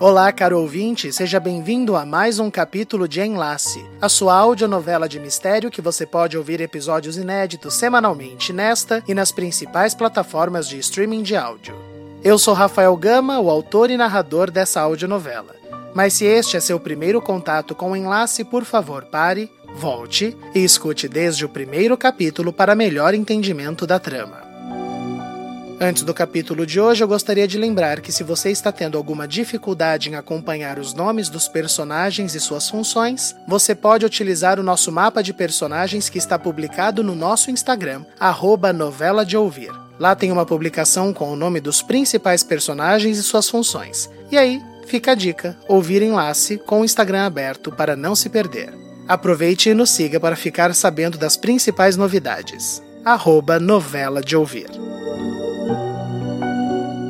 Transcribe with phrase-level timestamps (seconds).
[0.00, 5.18] Olá, caro ouvinte, seja bem-vindo a mais um capítulo de Enlace, a sua audionovela de
[5.18, 11.24] mistério que você pode ouvir episódios inéditos semanalmente nesta e nas principais plataformas de streaming
[11.24, 11.74] de áudio.
[12.22, 15.56] Eu sou Rafael Gama, o autor e narrador dessa audionovela.
[15.92, 20.62] Mas se este é seu primeiro contato com o Enlace, por favor, pare, volte e
[20.62, 24.47] escute desde o primeiro capítulo para melhor entendimento da trama.
[25.80, 29.28] Antes do capítulo de hoje, eu gostaria de lembrar que se você está tendo alguma
[29.28, 34.90] dificuldade em acompanhar os nomes dos personagens e suas funções, você pode utilizar o nosso
[34.90, 38.04] mapa de personagens que está publicado no nosso Instagram,
[38.72, 39.70] novela de ouvir.
[40.00, 44.10] Lá tem uma publicação com o nome dos principais personagens e suas funções.
[44.32, 48.74] E aí, fica a dica: ouvir enlace com o Instagram aberto para não se perder.
[49.06, 52.82] Aproveite e nos siga para ficar sabendo das principais novidades.
[53.08, 54.68] Arroba novela de ouvir.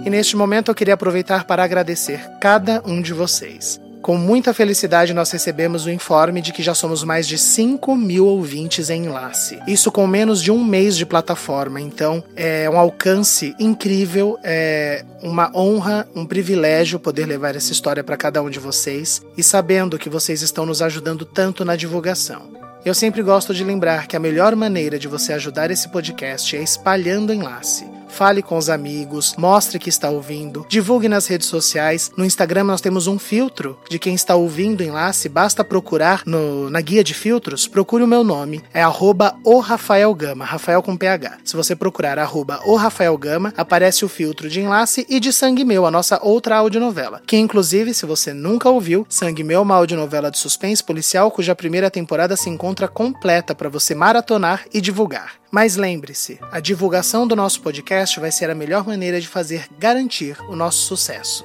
[0.06, 3.80] E neste momento eu queria aproveitar para agradecer cada um de vocês.
[4.00, 8.26] Com muita felicidade, nós recebemos o informe de que já somos mais de 5 mil
[8.26, 9.58] ouvintes em enlace.
[9.66, 11.80] Isso com menos de um mês de plataforma.
[11.80, 18.16] Então, é um alcance incrível, é uma honra, um privilégio poder levar essa história para
[18.16, 22.67] cada um de vocês e sabendo que vocês estão nos ajudando tanto na divulgação.
[22.88, 26.62] Eu sempre gosto de lembrar que a melhor maneira de você ajudar esse podcast é
[26.62, 32.10] espalhando enlace fale com os amigos, mostre que está ouvindo, divulgue nas redes sociais.
[32.16, 36.80] No Instagram nós temos um filtro de quem está ouvindo enlace, basta procurar no, na
[36.80, 41.38] guia de filtros, procure o meu nome, é arroba o Rafael Gama, Rafael com PH.
[41.44, 45.64] Se você procurar arroba o Rafael Gama, aparece o filtro de enlace e de Sangue
[45.64, 49.74] Meu, a nossa outra audionovela, que inclusive, se você nunca ouviu, Sangue Meu é uma
[49.74, 55.32] audionovela de suspense policial cuja primeira temporada se encontra completa para você maratonar e divulgar.
[55.50, 60.36] Mas lembre-se, a divulgação do nosso podcast vai ser a melhor maneira de fazer garantir
[60.48, 61.44] o nosso sucesso.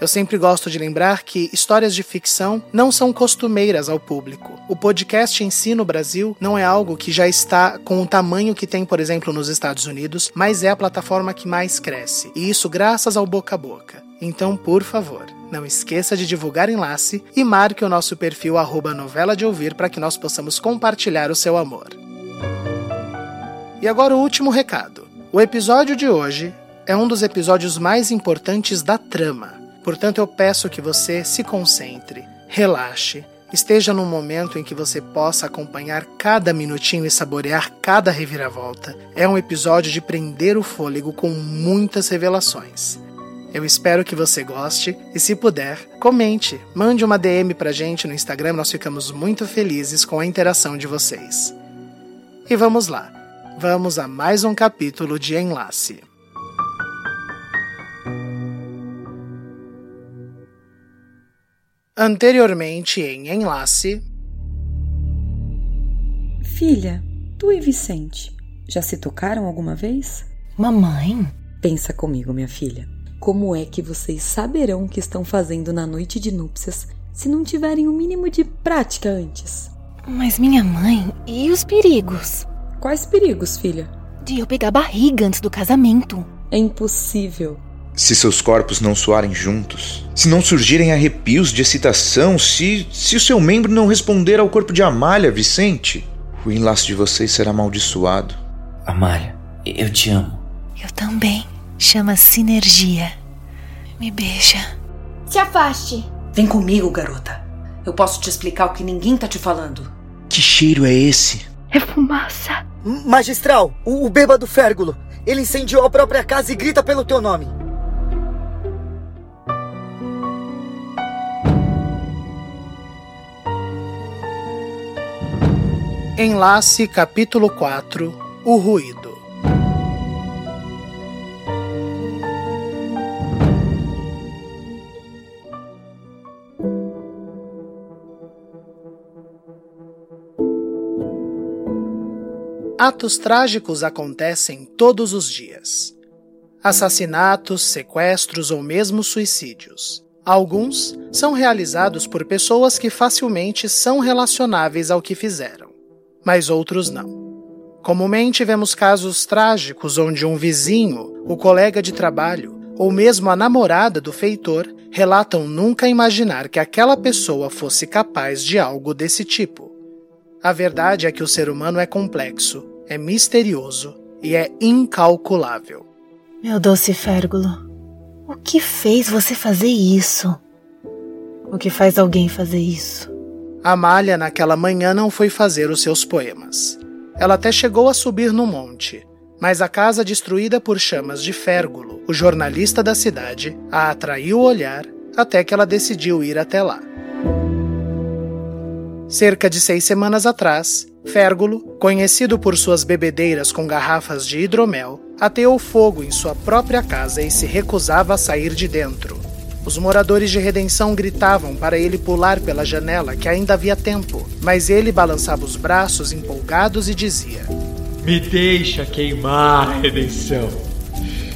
[0.00, 4.58] Eu sempre gosto de lembrar que histórias de ficção não são costumeiras ao público.
[4.66, 8.54] O podcast em si no Brasil não é algo que já está com o tamanho
[8.54, 12.32] que tem, por exemplo, nos Estados Unidos, mas é a plataforma que mais cresce.
[12.34, 14.02] E isso graças ao boca a boca.
[14.22, 18.56] Então, por favor, não esqueça de divulgar enlace e marque o nosso perfil
[18.94, 21.88] novela de ouvir para que nós possamos compartilhar o seu amor.
[23.80, 25.08] E agora o último recado.
[25.32, 26.54] O episódio de hoje
[26.86, 29.54] é um dos episódios mais importantes da trama.
[29.82, 35.46] Portanto, eu peço que você se concentre, relaxe, esteja num momento em que você possa
[35.46, 38.94] acompanhar cada minutinho e saborear cada reviravolta.
[39.16, 42.98] É um episódio de prender o fôlego com muitas revelações.
[43.54, 48.12] Eu espero que você goste e, se puder, comente, mande uma DM pra gente no
[48.12, 51.54] Instagram, nós ficamos muito felizes com a interação de vocês.
[52.48, 53.19] E vamos lá
[53.60, 56.00] vamos a mais um capítulo de Enlace.
[61.94, 64.02] Anteriormente em Enlace.
[66.42, 67.04] Filha,
[67.38, 68.34] tu e Vicente
[68.66, 70.24] já se tocaram alguma vez?
[70.56, 71.30] Mamãe?
[71.60, 72.88] Pensa comigo, minha filha.
[73.20, 77.44] Como é que vocês saberão o que estão fazendo na noite de núpcias se não
[77.44, 79.70] tiverem o um mínimo de prática antes?
[80.08, 82.46] Mas minha mãe, e os perigos?
[82.80, 83.90] Quais perigos, filha?
[84.24, 86.24] De eu pegar barriga antes do casamento.
[86.50, 87.58] É impossível.
[87.94, 93.20] Se seus corpos não soarem juntos, se não surgirem arrepios de excitação, se, se o
[93.20, 96.08] seu membro não responder ao corpo de Amália, Vicente,
[96.46, 98.34] o enlace de vocês será amaldiçoado.
[98.86, 99.36] Amália,
[99.66, 100.40] eu te amo.
[100.82, 101.46] Eu também.
[101.76, 103.12] Chama sinergia.
[103.98, 104.78] Me beija.
[105.26, 106.04] Se afaste.
[106.32, 107.44] Vem comigo, garota.
[107.84, 109.90] Eu posso te explicar o que ninguém tá te falando.
[110.28, 111.49] Que cheiro é esse?
[111.70, 112.66] É fumaça.
[112.84, 114.96] Magistral, o, o bêbado Férgulo.
[115.26, 117.46] Ele incendiou a própria casa e grita pelo teu nome.
[126.18, 129.09] Enlace capítulo 4 O Ruído
[142.82, 145.94] Atos trágicos acontecem todos os dias.
[146.64, 150.02] assassinatos, sequestros ou mesmo suicídios.
[150.24, 155.68] Alguns são realizados por pessoas que facilmente são relacionáveis ao que fizeram,
[156.24, 157.78] mas outros não.
[157.82, 164.00] Comumente vemos casos trágicos onde um vizinho, o colega de trabalho ou mesmo a namorada
[164.00, 169.70] do feitor relatam nunca imaginar que aquela pessoa fosse capaz de algo desse tipo.
[170.42, 175.86] A verdade é que o ser humano é complexo, é misterioso e é incalculável.
[176.42, 177.70] Meu doce Férgulo,
[178.26, 180.36] o que fez você fazer isso?
[181.52, 183.08] O que faz alguém fazer isso?
[183.62, 186.76] Amália, naquela manhã, não foi fazer os seus poemas.
[187.16, 189.06] Ela até chegou a subir no monte,
[189.40, 194.44] mas a casa destruída por chamas de Férgulo, o jornalista da cidade, a atraiu o
[194.44, 194.84] olhar
[195.16, 196.80] até que ela decidiu ir até lá.
[199.10, 205.58] Cerca de seis semanas atrás, Férgulo, conhecido por suas bebedeiras com garrafas de hidromel, ateou
[205.58, 209.18] fogo em sua própria casa e se recusava a sair de dentro.
[209.66, 214.70] Os moradores de Redenção gritavam para ele pular pela janela, que ainda havia tempo, mas
[214.70, 217.44] ele balançava os braços empolgados e dizia:
[218.04, 220.48] Me deixa queimar, Redenção.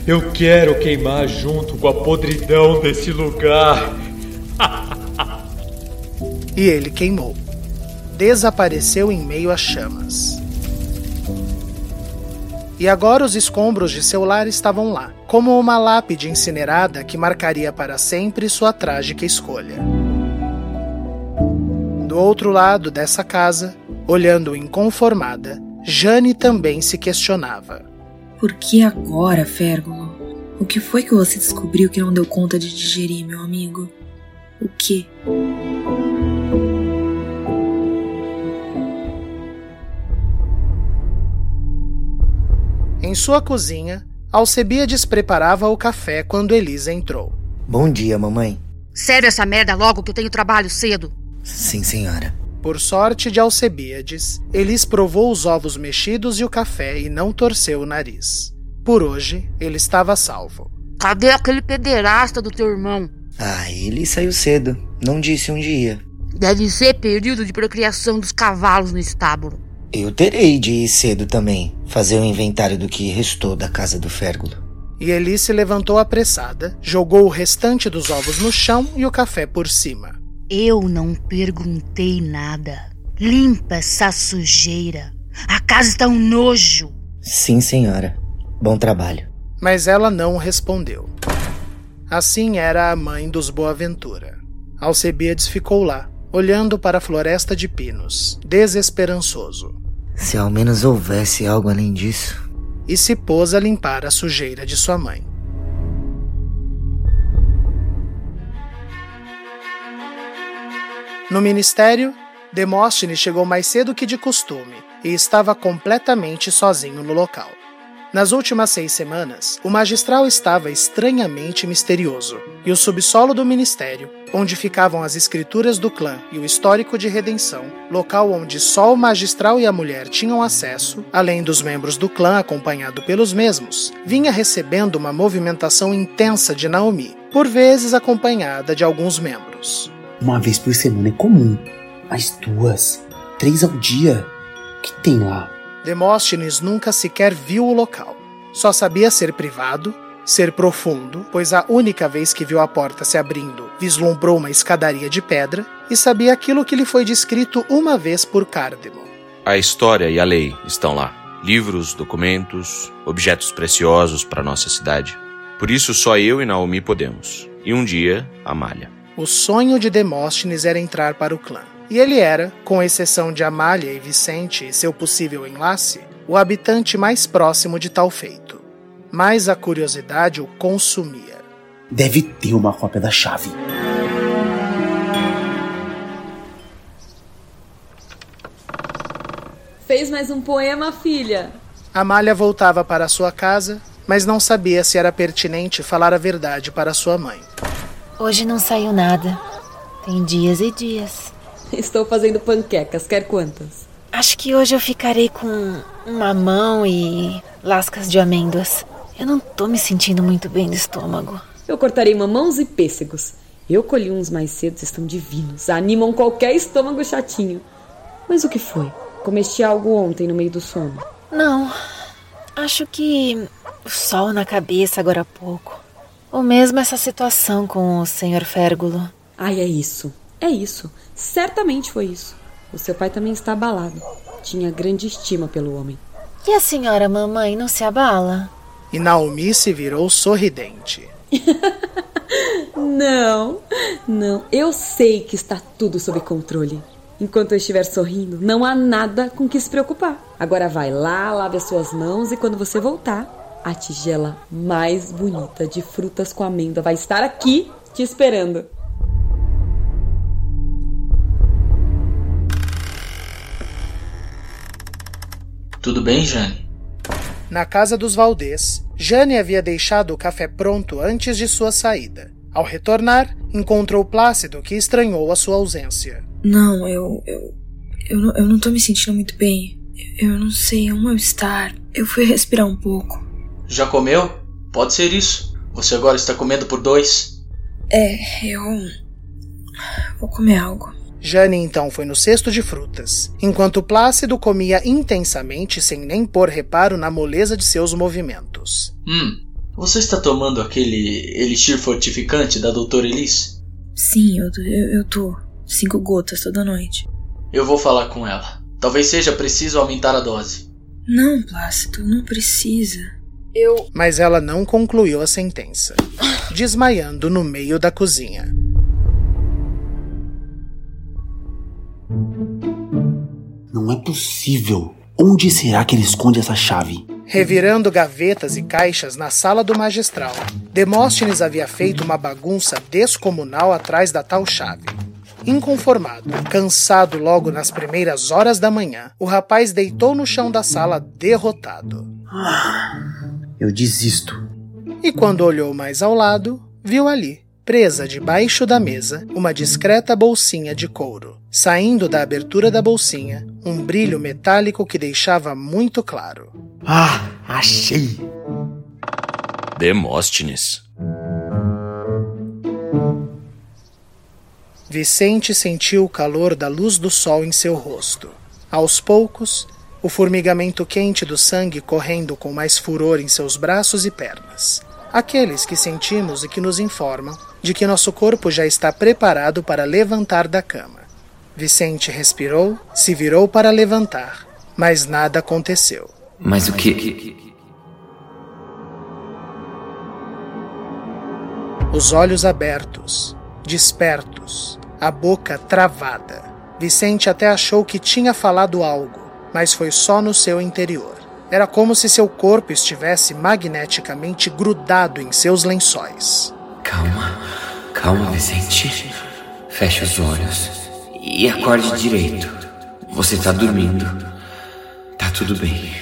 [0.06, 3.92] Eu quero queimar junto com a podridão desse lugar.
[6.56, 7.34] e ele queimou.
[8.16, 10.38] Desapareceu em meio às chamas.
[12.78, 17.72] E agora os escombros de seu lar estavam lá, como uma lápide incinerada que marcaria
[17.72, 19.76] para sempre sua trágica escolha.
[22.06, 23.76] Do outro lado dessa casa,
[24.06, 27.84] olhando inconformada, Jane também se questionava.
[28.38, 30.14] Por que agora, Férgulo?
[30.60, 33.90] O que foi que você descobriu que não deu conta de digerir, meu amigo?
[34.60, 35.06] O que?
[43.14, 47.32] Em sua cozinha, Alcebiades preparava o café quando Elisa entrou.
[47.68, 48.60] Bom dia, mamãe.
[48.92, 51.12] Sério essa merda logo que eu tenho trabalho cedo?
[51.44, 52.34] Sim, senhora.
[52.60, 57.82] Por sorte de Alcebiades, Elis provou os ovos mexidos e o café e não torceu
[57.82, 58.52] o nariz.
[58.84, 60.68] Por hoje, ele estava salvo.
[60.98, 63.08] Cadê aquele pederasta do teu irmão?
[63.38, 64.76] Ah, ele saiu cedo.
[65.00, 66.00] Não disse um dia.
[66.36, 69.63] Deve ser período de procriação dos cavalos no estábulo.
[69.96, 73.96] Eu terei de ir cedo também, fazer o um inventário do que restou da casa
[73.96, 74.56] do Férgulo.
[74.98, 79.46] E Eli se levantou apressada, jogou o restante dos ovos no chão e o café
[79.46, 80.20] por cima.
[80.50, 82.90] Eu não perguntei nada.
[83.20, 85.12] Limpa essa sujeira.
[85.46, 86.92] A casa está um nojo.
[87.22, 88.16] Sim, senhora.
[88.60, 89.28] Bom trabalho.
[89.62, 91.08] Mas ela não respondeu.
[92.10, 94.40] Assim era a mãe dos Boaventura.
[94.80, 99.83] Alcebiades ficou lá, olhando para a floresta de pinos, desesperançoso.
[100.14, 102.42] Se ao menos houvesse algo além disso.
[102.86, 105.24] E se pôs a limpar a sujeira de sua mãe.
[111.30, 112.14] No ministério,
[112.52, 117.50] Demóstenes chegou mais cedo que de costume e estava completamente sozinho no local.
[118.14, 124.54] Nas últimas seis semanas, o magistral estava estranhamente misterioso, e o subsolo do ministério, onde
[124.54, 129.58] ficavam as escrituras do clã e o histórico de redenção, local onde só o magistral
[129.58, 134.94] e a mulher tinham acesso, além dos membros do clã acompanhado pelos mesmos, vinha recebendo
[134.94, 139.90] uma movimentação intensa de Naomi, por vezes acompanhada de alguns membros.
[140.22, 141.58] Uma vez por semana é comum,
[142.08, 143.04] mas duas,
[143.40, 144.24] três ao dia.
[144.78, 145.53] O que tem lá?
[145.84, 148.16] Demóstenes nunca sequer viu o local.
[148.52, 153.18] Só sabia ser privado, ser profundo, pois a única vez que viu a porta se
[153.18, 158.24] abrindo vislumbrou uma escadaria de pedra e sabia aquilo que lhe foi descrito uma vez
[158.24, 159.04] por Cardemon.
[159.44, 161.12] A história e a lei estão lá.
[161.44, 165.18] Livros, documentos, objetos preciosos para nossa cidade.
[165.58, 167.46] Por isso só eu e Naomi podemos.
[167.62, 168.90] E um dia, Amália.
[169.16, 171.60] O sonho de Demóstenes era entrar para o clã.
[171.90, 176.96] E ele era, com exceção de Amália e Vicente e seu possível enlace, o habitante
[176.96, 178.60] mais próximo de tal feito.
[179.12, 181.38] Mas a curiosidade o consumia.
[181.90, 183.50] Deve ter uma cópia da chave.
[189.86, 191.52] Fez mais um poema, filha?
[191.92, 196.94] Amália voltava para sua casa, mas não sabia se era pertinente falar a verdade para
[196.94, 197.38] sua mãe.
[198.18, 199.38] Hoje não saiu nada.
[200.04, 201.33] Tem dias e dias.
[201.78, 203.86] Estou fazendo panquecas, quer quantas?
[204.12, 208.86] Acho que hoje eu ficarei com mamão e lascas de amêndoas.
[209.18, 211.40] Eu não tô me sentindo muito bem do estômago.
[211.66, 213.34] Eu cortarei mamãos e pêssegos.
[213.68, 215.70] Eu colhi uns mais cedo, estão divinos.
[215.70, 217.60] Animam qualquer estômago chatinho.
[218.28, 218.92] Mas o que foi?
[219.24, 221.02] Comeste algo ontem no meio do sono?
[221.32, 221.72] Não.
[222.54, 223.48] Acho que
[223.84, 225.80] o sol na cabeça agora há pouco.
[226.30, 228.44] Ou mesmo essa situação com o Sr.
[228.44, 229.10] Férgulo.
[229.38, 230.12] Ai, é isso.
[230.44, 230.90] É isso.
[231.14, 232.36] Certamente foi isso.
[232.70, 233.98] O seu pai também está abalado.
[234.42, 235.98] Tinha grande estima pelo homem.
[236.46, 238.50] E a senhora mamãe não se abala?
[238.92, 241.08] E Naomi se virou sorridente.
[242.76, 243.60] não,
[244.06, 244.44] não.
[244.52, 246.82] Eu sei que está tudo sob controle.
[247.18, 250.22] Enquanto eu estiver sorrindo, não há nada com que se preocupar.
[250.38, 255.66] Agora vai lá, lave as suas mãos e quando você voltar, a tigela mais bonita
[255.66, 258.66] de frutas com amêndoa vai estar aqui te esperando.
[265.84, 266.66] Tudo bem, Jane?
[267.50, 272.32] Na casa dos Valdez, Jane havia deixado o café pronto antes de sua saída.
[272.54, 276.24] Ao retornar, encontrou Plácido, que estranhou a sua ausência.
[276.42, 277.22] Não, eu.
[277.26, 277.54] Eu,
[278.08, 279.78] eu, não, eu não tô me sentindo muito bem.
[280.18, 281.74] Eu não sei, é um mal-estar.
[281.92, 283.22] Eu fui respirar um pouco.
[283.68, 284.30] Já comeu?
[284.72, 285.54] Pode ser isso.
[285.74, 287.44] Você agora está comendo por dois?
[287.92, 288.62] É, eu.
[290.18, 290.94] Vou comer algo.
[291.24, 296.98] Jane então foi no cesto de frutas, enquanto Plácido comia intensamente sem nem pôr reparo
[296.98, 298.94] na moleza de seus movimentos.
[299.08, 299.38] Hum,
[299.74, 303.62] você está tomando aquele elixir fortificante da doutora Elise?
[303.96, 305.34] Sim, eu, eu, eu tô.
[305.66, 307.08] Cinco gotas toda noite.
[307.54, 308.62] Eu vou falar com ela.
[308.78, 310.70] Talvez seja preciso aumentar a dose.
[311.08, 313.00] Não, Plácido, não precisa.
[313.54, 313.88] Eu.
[313.94, 315.94] Mas ela não concluiu a sentença,
[316.54, 318.54] desmaiando no meio da cozinha.
[323.74, 324.94] Não é possível.
[325.20, 327.04] Onde será que ele esconde essa chave?
[327.26, 330.32] Revirando gavetas e caixas na sala do magistral,
[330.72, 334.84] Demóstenes havia feito uma bagunça descomunal atrás da tal chave.
[335.44, 341.00] Inconformado, cansado logo nas primeiras horas da manhã, o rapaz deitou no chão da sala
[341.00, 342.06] derrotado.
[343.58, 344.48] Eu desisto.
[345.02, 350.74] E quando olhou mais ao lado, viu ali, presa debaixo da mesa, uma discreta bolsinha
[350.74, 351.40] de couro.
[351.50, 356.52] Saindo da abertura da bolsinha, um brilho metálico que deixava muito claro.
[356.84, 358.18] Ah, achei!
[359.78, 360.82] Demóstenes.
[364.90, 368.30] Vicente sentiu o calor da luz do sol em seu rosto.
[368.70, 369.66] Aos poucos,
[370.02, 374.82] o formigamento quente do sangue correndo com mais furor em seus braços e pernas.
[375.14, 379.84] Aqueles que sentimos e que nos informam de que nosso corpo já está preparado para
[379.84, 381.02] levantar da cama.
[381.54, 384.44] Vicente respirou, se virou para levantar,
[384.76, 386.10] mas nada aconteceu.
[386.36, 387.54] Mas o que?
[391.92, 396.42] Os olhos abertos, despertos, a boca travada.
[396.80, 401.14] Vicente até achou que tinha falado algo, mas foi só no seu interior.
[401.50, 406.52] Era como se seu corpo estivesse magneticamente grudado em seus lençóis.
[406.82, 407.38] Calma,
[407.92, 409.14] calma, Vicente.
[409.68, 410.70] Feche os olhos
[411.20, 412.52] e acorde direito.
[413.10, 414.04] Você tá dormindo.
[415.18, 415.92] Tá tudo bem.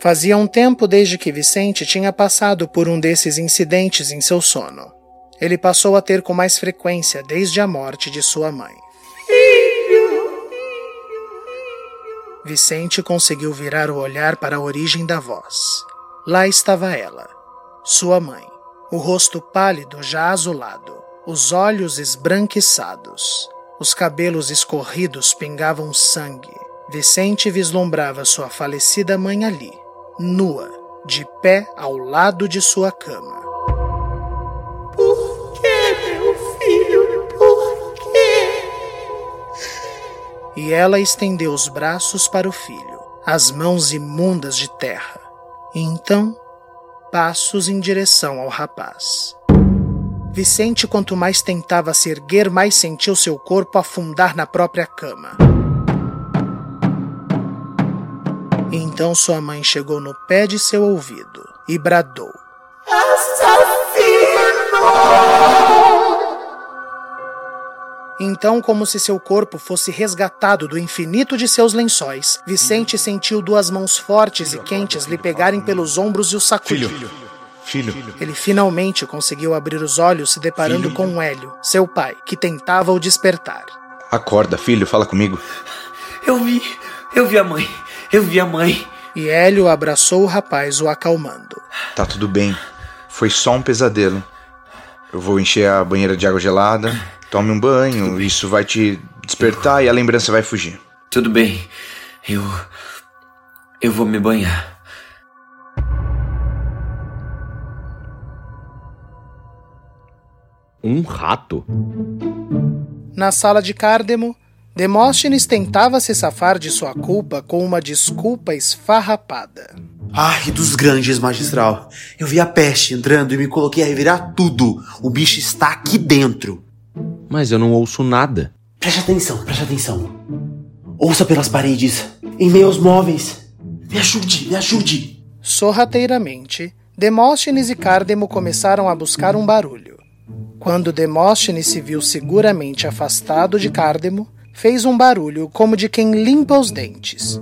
[0.00, 4.92] Fazia um tempo desde que Vicente tinha passado por um desses incidentes em seu sono.
[5.40, 8.74] Ele passou a ter com mais frequência desde a morte de sua mãe.
[12.44, 15.82] Vicente conseguiu virar o olhar para a origem da voz.
[16.26, 17.26] Lá estava ela,
[17.82, 18.46] sua mãe,
[18.92, 20.94] o rosto pálido já azulado,
[21.26, 23.48] os olhos esbranquiçados,
[23.80, 26.54] os cabelos escorridos pingavam sangue.
[26.90, 29.72] Vicente vislumbrava sua falecida mãe ali,
[30.18, 30.70] nua,
[31.06, 33.33] de pé ao lado de sua cama.
[40.56, 45.20] E ela estendeu os braços para o filho, as mãos imundas de terra.
[45.74, 46.36] E então,
[47.10, 49.36] passos em direção ao rapaz.
[50.32, 55.36] Vicente, quanto mais tentava se erguer, mais sentiu seu corpo afundar na própria cama.
[58.72, 62.32] Então sua mãe chegou no pé de seu ouvido e bradou:
[62.88, 63.64] Assassino!
[68.18, 73.70] Então, como se seu corpo fosse resgatado do infinito de seus lençóis, Vicente sentiu duas
[73.70, 76.88] mãos fortes e quentes lhe pegarem pelos ombros e o sacudir.
[76.88, 77.10] Filho,
[77.92, 78.14] filho.
[78.20, 80.94] Ele finalmente conseguiu abrir os olhos, se deparando Filho.
[80.94, 83.64] com Hélio, seu pai, que tentava o despertar.
[84.10, 85.40] Acorda, filho, fala comigo.
[86.24, 86.62] Eu vi,
[87.14, 87.68] eu vi a mãe,
[88.12, 88.86] eu vi a mãe.
[89.16, 91.60] E Hélio abraçou o rapaz, o acalmando.
[91.94, 92.56] Tá tudo bem.
[93.08, 94.22] Foi só um pesadelo.
[95.12, 97.00] Eu vou encher a banheira de água gelada.
[97.34, 99.86] Tome um banho, isso vai te despertar eu...
[99.86, 100.80] e a lembrança vai fugir.
[101.10, 101.60] Tudo bem.
[102.28, 102.40] Eu.
[103.82, 104.80] Eu vou me banhar.
[110.80, 111.64] Um rato?
[113.16, 114.36] Na sala de Cardemo,
[114.76, 119.74] Demóstenes tentava se safar de sua culpa com uma desculpa esfarrapada.
[120.12, 121.88] Ai, ah, dos grandes, magistral.
[122.16, 124.80] Eu vi a peste entrando e me coloquei a revirar tudo.
[125.02, 126.63] O bicho está aqui dentro.
[127.34, 128.54] Mas eu não ouço nada.
[128.78, 130.08] Preste atenção, preste atenção.
[130.96, 132.04] Ouça pelas paredes,
[132.38, 133.52] em meio aos móveis.
[133.90, 135.26] Me ajude, me ajude.
[135.42, 139.98] Sorrateiramente, Demóstenes e Cárdemo começaram a buscar um barulho.
[140.60, 146.56] Quando Demóstenes se viu seguramente afastado de Cárdemo, fez um barulho como de quem limpa
[146.56, 147.40] os dentes.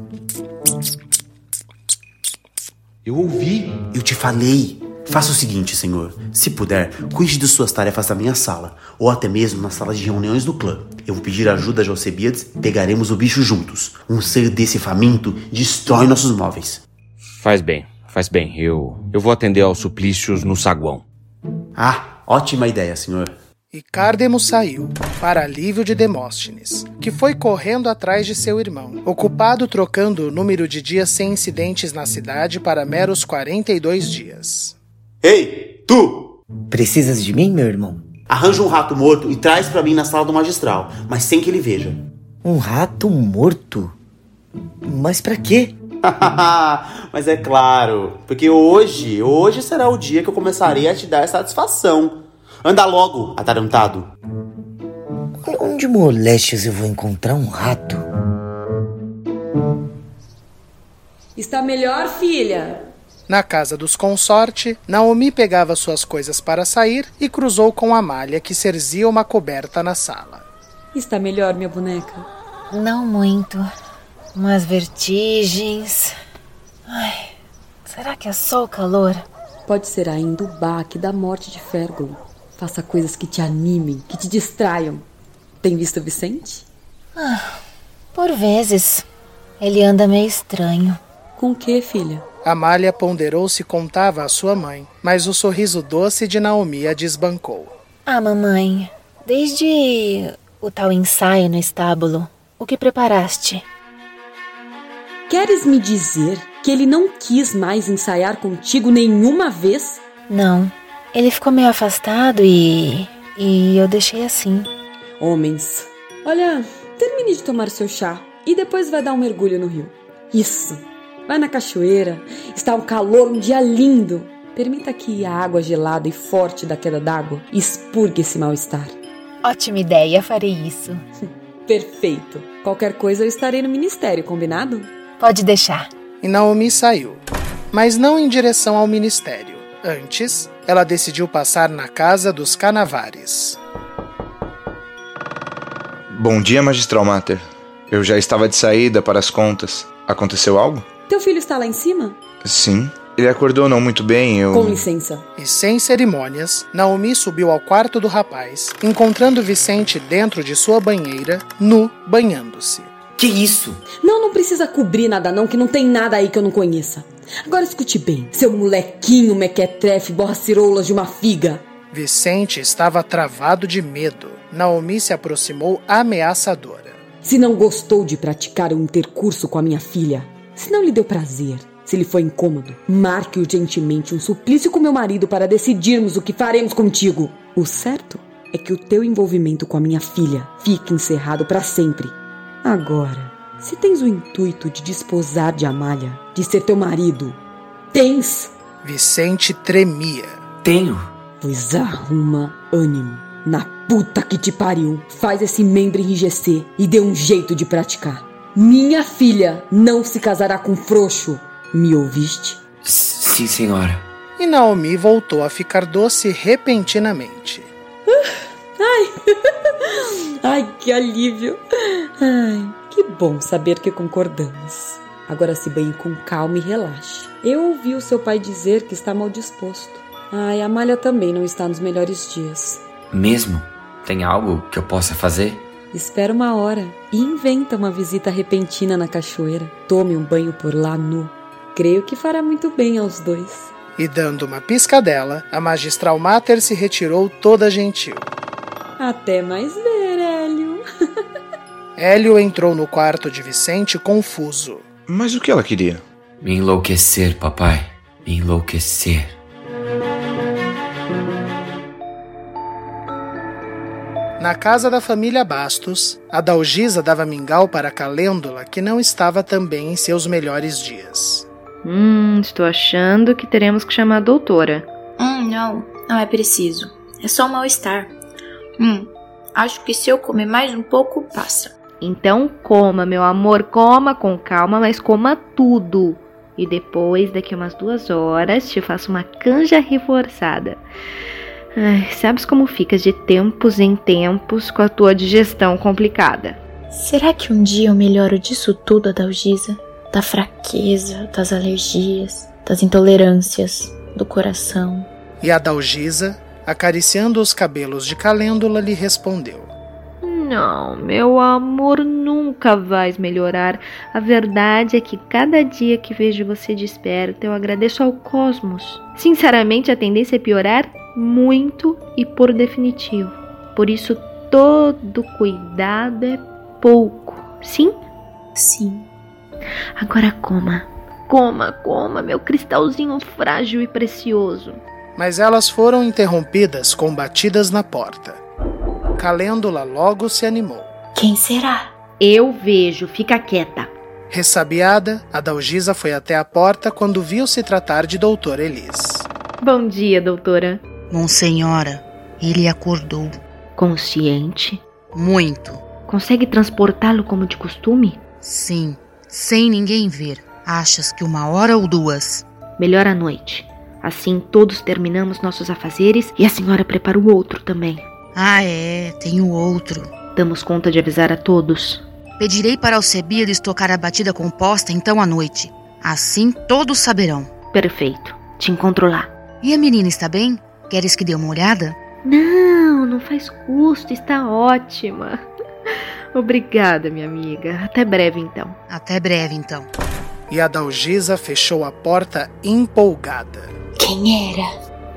[3.04, 3.70] Eu ouvi.
[3.94, 4.80] Eu te falei.
[5.06, 6.14] Faça o seguinte, senhor.
[6.32, 10.04] Se puder, cuide de suas tarefas na minha sala, ou até mesmo na sala de
[10.04, 10.80] reuniões do clã.
[11.06, 13.92] Eu vou pedir ajuda a Alcebiades e pegaremos o bicho juntos.
[14.09, 16.82] Um ser desse faminto destrói nossos móveis.
[17.42, 18.59] Faz bem, faz bem.
[18.59, 21.04] Eu, eu vou atender aos suplícios no saguão.
[21.75, 23.30] Ah, ótima ideia, senhor.
[23.75, 29.66] E Cárdemo saiu, para alívio de Demóstenes, que foi correndo atrás de seu irmão, ocupado
[29.66, 34.81] trocando o número de dias sem incidentes na cidade para meros 42 dias.
[35.25, 36.41] Ei, tu!
[36.69, 38.02] Precisas de mim, meu irmão?
[38.29, 41.49] Arranja um rato morto e traz para mim na sala do magistral, mas sem que
[41.49, 41.95] ele veja.
[42.45, 43.93] Um rato morto?
[44.81, 45.76] Mas para quê?
[47.12, 51.29] mas é claro, porque hoje, hoje será o dia que eu começarei a te dar
[51.29, 52.25] satisfação.
[52.64, 54.05] Anda logo, atarantado.
[55.61, 57.97] Onde molestes eu vou encontrar um rato?
[61.37, 62.91] Está melhor, filha?
[63.29, 68.55] Na casa dos consorte, Naomi pegava suas coisas para sair e cruzou com Amália, que
[68.55, 70.45] serzia uma coberta na sala.
[70.95, 72.14] Está melhor, minha boneca?
[72.73, 73.59] Não muito.
[74.35, 76.14] Umas vertigens.
[76.87, 77.31] Ai,
[77.85, 79.14] será que é só o calor?
[79.67, 82.17] Pode ser ainda o baque da morte de Férgulo.
[82.59, 85.00] Faça coisas que te animem, que te distraiam.
[85.62, 86.67] Tem visto o Vicente?
[87.17, 87.58] Ah,
[88.13, 89.04] por vezes.
[89.61, 90.99] Ele anda meio estranho.
[91.37, 92.23] Com o que, filha?
[92.45, 97.67] Amália ponderou se contava à sua mãe, mas o sorriso doce de Naomi a desbancou.
[98.05, 98.91] Ah, mamãe,
[99.25, 102.28] desde o tal ensaio no estábulo,
[102.59, 103.63] o que preparaste?
[105.31, 110.00] Queres me dizer que ele não quis mais ensaiar contigo nenhuma vez?
[110.28, 110.71] Não.
[111.15, 113.09] Ele ficou meio afastado e.
[113.39, 114.65] e eu deixei assim.
[115.21, 115.87] Homens.
[116.25, 116.65] Olha,
[116.99, 119.91] termine de tomar seu chá e depois vai dar um mergulho no rio.
[120.35, 120.92] Isso.
[121.26, 122.21] Vai na cachoeira.
[122.54, 124.26] Está um calor, um dia lindo.
[124.54, 128.87] Permita que a água gelada e forte da queda d'água expurgue esse mal-estar.
[129.43, 130.97] Ótima ideia, farei isso.
[131.67, 132.43] Perfeito.
[132.63, 134.82] Qualquer coisa eu estarei no ministério, combinado?
[135.19, 135.89] Pode deixar.
[136.23, 137.17] E Naomi saiu,
[137.73, 139.56] mas não em direção ao ministério.
[139.85, 143.58] Antes, ela decidiu passar na casa dos Canavares.
[146.21, 147.41] Bom dia, Magistral Mater.
[147.91, 149.87] Eu já estava de saída para as contas.
[150.06, 150.92] Aconteceu algo?
[151.12, 152.16] Teu filho está lá em cima?
[152.42, 152.90] Sim.
[153.18, 154.54] Ele acordou não muito bem, eu.
[154.54, 155.22] Com licença.
[155.36, 161.38] E sem cerimônias, Naomi subiu ao quarto do rapaz, encontrando Vicente dentro de sua banheira,
[161.60, 162.80] nu, banhando-se.
[163.18, 163.76] Que isso?
[164.02, 167.04] Não, não precisa cobrir nada não, que não tem nada aí que eu não conheça.
[167.44, 171.60] Agora escute bem, seu molequinho mequetrefe borra-ciroulas de uma figa.
[171.92, 174.30] Vicente estava travado de medo.
[174.50, 176.90] Naomi se aproximou ameaçadora.
[177.20, 181.04] Se não gostou de praticar um intercurso com a minha filha, se não lhe deu
[181.04, 186.23] prazer, se lhe foi incômodo, marque urgentemente um suplício com meu marido para decidirmos o
[186.23, 187.30] que faremos contigo.
[187.56, 188.19] O certo
[188.52, 192.08] é que o teu envolvimento com a minha filha fique encerrado para sempre.
[192.62, 197.34] Agora, se tens o intuito de desposar de Amália, de ser teu marido,
[197.93, 198.50] tens.
[198.84, 200.25] Vicente tremia.
[200.62, 200.99] Tenho.
[201.41, 203.19] Pois arruma ânimo.
[203.45, 208.31] Na puta que te pariu, faz esse membro enrijecer e dê um jeito de praticar.
[208.54, 211.41] Minha filha não se casará com frouxo.
[211.73, 212.60] Me ouviste?
[212.82, 213.99] Sim, senhora.
[214.38, 217.62] E Naomi voltou a ficar doce repentinamente.
[218.78, 219.10] Ai,
[220.43, 221.58] ai, que alívio.
[222.21, 225.00] Ai, que bom saber que concordamos.
[225.28, 227.26] Agora se banhe com calma e relaxe.
[227.43, 229.99] Eu ouvi o seu pai dizer que está mal disposto.
[230.30, 232.80] Ai, a Malha também não está nos melhores dias.
[233.12, 233.62] Mesmo?
[234.04, 235.58] Tem algo que eu possa fazer?
[235.95, 239.71] Espera uma hora e inventa uma visita repentina na cachoeira.
[239.87, 241.28] Tome um banho por lá nu.
[241.76, 243.71] Creio que fará muito bem aos dois.
[243.99, 248.15] E dando uma piscadela, a magistral Mater se retirou toda gentil.
[248.99, 250.83] Até mais ver, Hélio.
[251.95, 254.81] Hélio entrou no quarto de Vicente confuso.
[255.07, 256.00] Mas o que ela queria?
[256.41, 257.85] Me enlouquecer, papai.
[258.26, 259.42] Me enlouquecer.
[264.43, 269.93] Na casa da família Bastos, a Dalgisa dava mingau para Calêndula, que não estava também
[269.93, 271.49] em seus melhores dias.
[271.87, 274.85] Hum, estou achando que teremos que chamar a doutora.
[275.21, 276.93] Hum, não, não é preciso.
[277.23, 278.09] É só um mal-estar.
[278.81, 279.07] Hum,
[279.55, 281.76] acho que se eu comer mais um pouco, passa.
[282.00, 286.19] Então coma, meu amor, coma com calma, mas coma tudo.
[286.59, 290.76] E depois, daqui umas duas horas, te faço uma canja reforçada.
[291.76, 296.58] Ai, sabes como ficas de tempos em tempos com a tua digestão complicada.
[296.91, 299.78] Será que um dia eu melhoro disso tudo, Adalgisa?
[300.13, 305.04] Da fraqueza, das alergias, das intolerâncias, do coração.
[305.43, 309.65] E a Dalgisa, acariciando os cabelos de Calêndula, lhe respondeu:
[310.23, 313.80] Não, meu amor, nunca vais melhorar.
[314.13, 319.00] A verdade é que cada dia que vejo você desperta, eu agradeço ao cosmos.
[319.17, 323.30] Sinceramente, a tendência é piorar muito e por definitivo.
[323.75, 324.16] Por isso,
[324.50, 326.38] todo cuidado é
[326.80, 327.34] pouco.
[327.62, 327.92] Sim?
[328.54, 329.04] Sim.
[330.00, 330.82] Agora coma.
[331.28, 334.75] Coma, coma, meu cristalzinho frágil e precioso.
[335.16, 338.34] Mas elas foram interrompidas com batidas na porta.
[339.18, 340.82] Calêndula logo se animou.
[341.14, 341.90] Quem será?
[342.20, 343.88] Eu vejo, fica quieta.
[344.28, 348.98] Ressabiada, a Dalgisa foi até a porta quando viu se tratar de Doutor Elis.
[349.62, 350.80] Bom dia, doutora.
[351.12, 352.02] Monsenhora,
[352.40, 353.30] ele acordou.
[353.76, 354.80] Consciente?
[355.14, 355.70] Muito.
[356.06, 358.18] Consegue transportá-lo como de costume?
[358.40, 358.96] Sim,
[359.28, 360.42] sem ninguém ver.
[360.64, 362.46] Achas que uma hora ou duas?
[362.80, 363.66] Melhor à noite.
[364.02, 368.02] Assim todos terminamos nossos afazeres e a senhora prepara o outro também.
[368.34, 370.02] Ah, é, tem o outro.
[370.34, 372.02] Damos conta de avisar a todos.
[372.38, 375.70] Pedirei para Alcebiades tocar a batida composta então à noite.
[376.02, 377.44] Assim todos saberão.
[377.70, 378.34] Perfeito.
[378.58, 379.28] Te encontro lá.
[379.62, 380.58] E a menina está bem?
[380.93, 381.97] Queres que dê uma olhada?
[382.23, 385.41] Não, não faz custo, está ótima.
[386.37, 387.81] Obrigada, minha amiga.
[387.83, 388.76] Até breve então.
[388.91, 389.87] Até breve então.
[390.50, 393.71] E a Dalgisa fechou a porta empolgada.
[393.99, 394.69] Quem era?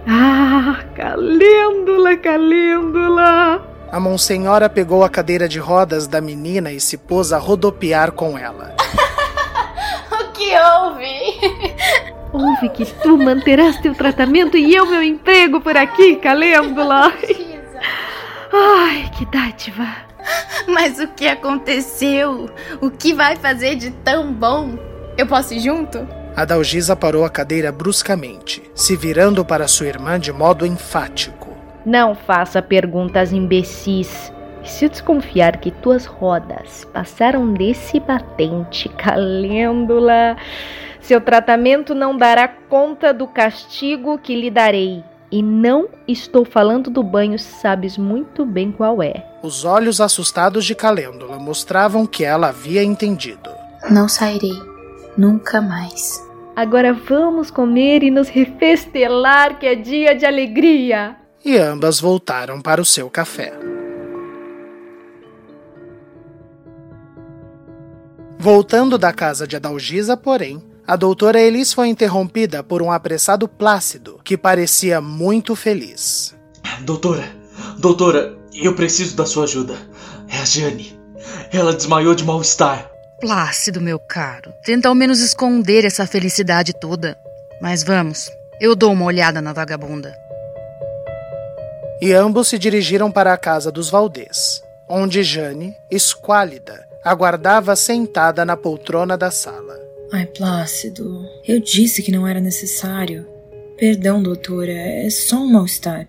[0.08, 3.62] Ah, calêndula, calêndula!
[3.92, 8.38] A monsenhora pegou a cadeira de rodas da menina e se pôs a rodopiar com
[8.38, 8.74] ela.
[10.10, 12.15] o que houve?
[12.36, 17.14] Houve que tu manterás teu tratamento e eu meu emprego por aqui, calêndula.
[18.52, 19.88] Ai, que dádiva.
[20.68, 22.50] Mas o que aconteceu?
[22.82, 24.78] O que vai fazer de tão bom?
[25.18, 26.06] Eu posso ir junto?
[26.36, 31.56] A Dalgisa parou a cadeira bruscamente, se virando para sua irmã de modo enfático.
[31.86, 34.34] Não faça perguntas imbecis.
[34.62, 40.36] E se eu desconfiar que tuas rodas passaram desse batente, calêndula,
[41.06, 45.04] seu tratamento não dará conta do castigo que lhe darei.
[45.32, 49.26] E não estou falando do banho, sabes muito bem qual é.
[49.44, 53.52] Os olhos assustados de Calêndula mostravam que ela havia entendido.
[53.90, 54.54] Não sairei.
[55.16, 56.24] Nunca mais.
[56.56, 61.16] Agora vamos comer e nos refestelar, que é dia de alegria.
[61.44, 63.54] E ambas voltaram para o seu café.
[68.40, 74.20] Voltando da casa de Adalgisa, porém, a doutora Elis foi interrompida por um apressado Plácido,
[74.24, 76.36] que parecia muito feliz.
[76.82, 77.24] Doutora,
[77.80, 79.76] doutora, eu preciso da sua ajuda.
[80.28, 81.00] É a Jane.
[81.52, 82.92] Ela desmaiou de mal-estar.
[83.20, 87.18] Plácido, meu caro, tenta ao menos esconder essa felicidade toda.
[87.62, 88.30] Mas vamos,
[88.62, 90.16] eu dou uma olhada na vagabunda.
[92.00, 98.56] E ambos se dirigiram para a casa dos Valdez, onde Jane, esquálida, aguardava sentada na
[98.56, 99.85] poltrona da sala.
[100.12, 103.26] Ai, Plácido, eu disse que não era necessário.
[103.78, 106.08] Perdão, doutora, é só um mal-estar.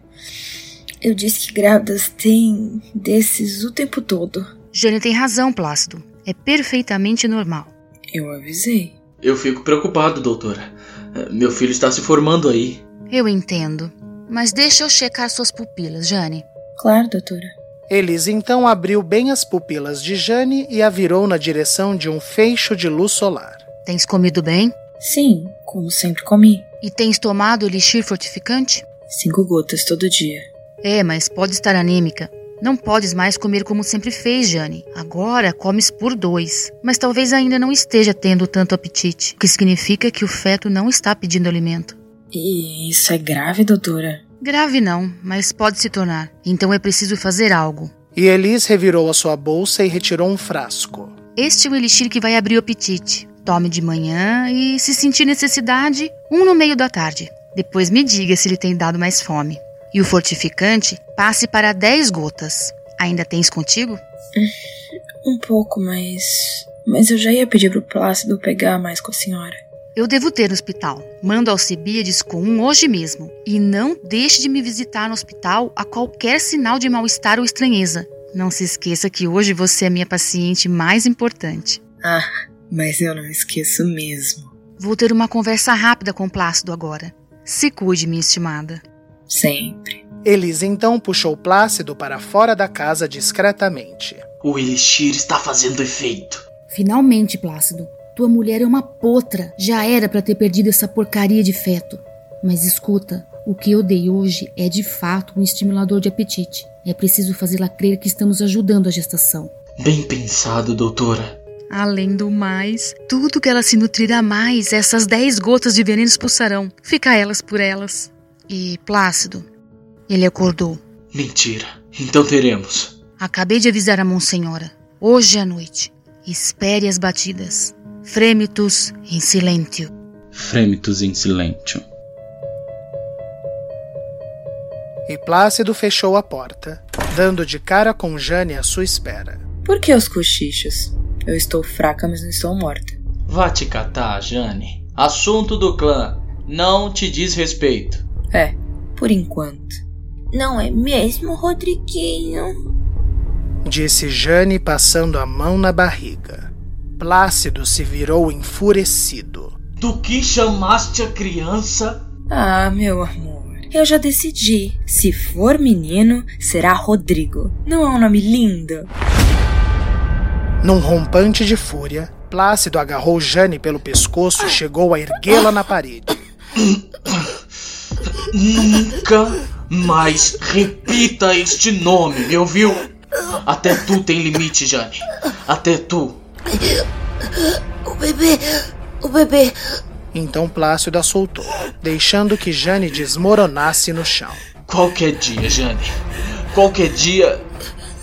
[1.00, 4.46] Eu disse que grávidas têm desses o tempo todo.
[4.72, 6.02] Jane tem razão, Plácido.
[6.26, 7.66] É perfeitamente normal.
[8.12, 8.94] Eu avisei.
[9.22, 10.72] Eu fico preocupado, doutora.
[11.30, 12.84] Meu filho está se formando aí.
[13.10, 13.90] Eu entendo.
[14.28, 16.44] Mas deixa eu checar suas pupilas, Jane.
[16.78, 17.46] Claro, doutora.
[17.90, 22.18] Elis então abriu bem as pupilas de Jane e a virou na direção de um
[22.18, 23.56] feixo de luz solar.
[23.86, 24.72] Tens comido bem?
[24.98, 26.60] Sim, como sempre comi.
[26.82, 28.84] E tens tomado elixir fortificante?
[29.08, 30.40] Cinco gotas todo dia.
[30.82, 32.28] É, mas pode estar anêmica.
[32.60, 34.84] Não podes mais comer como sempre fez, Jane.
[34.96, 36.72] Agora comes por dois.
[36.82, 40.88] Mas talvez ainda não esteja tendo tanto apetite, o que significa que o feto não
[40.88, 41.96] está pedindo alimento.
[42.32, 44.20] E isso é grave, doutora?
[44.42, 46.32] Grave não, mas pode se tornar.
[46.44, 47.88] Então é preciso fazer algo.
[48.16, 51.12] E Elis revirou a sua bolsa e retirou um frasco.
[51.36, 53.28] Este é o elixir que vai abrir o apetite.
[53.46, 57.30] Tome de manhã e, se sentir necessidade, um no meio da tarde.
[57.54, 59.56] Depois me diga se lhe tem dado mais fome.
[59.94, 62.72] E o fortificante, passe para 10 gotas.
[62.98, 63.96] Ainda tens contigo?
[65.24, 66.66] Um pouco, mas.
[66.84, 69.54] Mas eu já ia pedir pro Plácido pegar mais com a senhora.
[69.94, 71.00] Eu devo ter no hospital.
[71.22, 73.30] Mando Alcibiades com um hoje mesmo.
[73.46, 78.04] E não deixe de me visitar no hospital a qualquer sinal de mal-estar ou estranheza.
[78.34, 81.80] Não se esqueça que hoje você é minha paciente mais importante.
[82.02, 82.24] Ah,
[82.70, 84.50] mas eu não esqueço mesmo.
[84.78, 87.14] Vou ter uma conversa rápida com Plácido agora.
[87.44, 88.82] Se cuide, minha estimada.
[89.26, 90.06] Sempre.
[90.24, 94.16] Elisa então puxou Plácido para fora da casa discretamente.
[94.42, 96.44] O elixir está fazendo efeito.
[96.68, 97.86] Finalmente, Plácido.
[98.14, 99.52] Tua mulher é uma potra.
[99.58, 101.98] Já era para ter perdido essa porcaria de feto.
[102.42, 106.66] Mas escuta, o que eu dei hoje é de fato um estimulador de apetite.
[106.84, 109.50] É preciso fazê-la crer que estamos ajudando a gestação.
[109.78, 111.40] Bem pensado, doutora.
[111.70, 116.70] Além do mais, tudo que ela se nutrirá mais, essas dez gotas de veneno expulsarão.
[116.82, 118.12] Fica elas por elas.
[118.48, 119.44] E Plácido,
[120.08, 120.78] ele acordou.
[121.12, 121.66] Mentira.
[121.98, 123.04] Então teremos.
[123.18, 124.70] Acabei de avisar a Monsenhora.
[125.00, 125.92] Hoje à noite.
[126.26, 127.74] Espere as batidas.
[128.04, 129.90] Fremitus in silentio.
[130.30, 131.82] Fremitus in silentio.
[135.08, 136.82] E Plácido fechou a porta,
[137.14, 139.45] dando de cara com Jane à sua espera.
[139.66, 140.94] Por que os cochichos?
[141.26, 142.94] Eu estou fraca, mas não estou morta.
[143.26, 144.86] Vá te catar, Jane.
[144.94, 146.22] Assunto do clã.
[146.46, 148.06] Não te diz respeito.
[148.32, 148.54] É,
[148.96, 149.74] por enquanto.
[150.32, 152.76] Não é mesmo, Rodriguinho?
[153.68, 156.54] Disse Jane passando a mão na barriga.
[156.96, 159.52] Plácido se virou enfurecido.
[159.80, 162.08] Do que chamaste a criança?
[162.30, 163.58] Ah, meu amor.
[163.72, 164.78] Eu já decidi.
[164.86, 167.52] Se for menino, será Rodrigo.
[167.66, 168.88] Não é um nome lindo?
[170.66, 176.06] Num rompante de fúria, Plácido agarrou Jane pelo pescoço e chegou a erguê-la na parede.
[178.34, 182.74] Nunca mais repita este nome, me ouviu?
[183.46, 184.98] Até tu tem limite, Jane.
[185.46, 186.16] Até tu.
[187.84, 188.36] O bebê.
[189.02, 189.52] O bebê.
[190.12, 191.46] Então Plácido a soltou,
[191.80, 194.32] deixando que Jane desmoronasse no chão.
[194.66, 195.78] Qualquer dia, Jane.
[196.52, 197.40] Qualquer dia.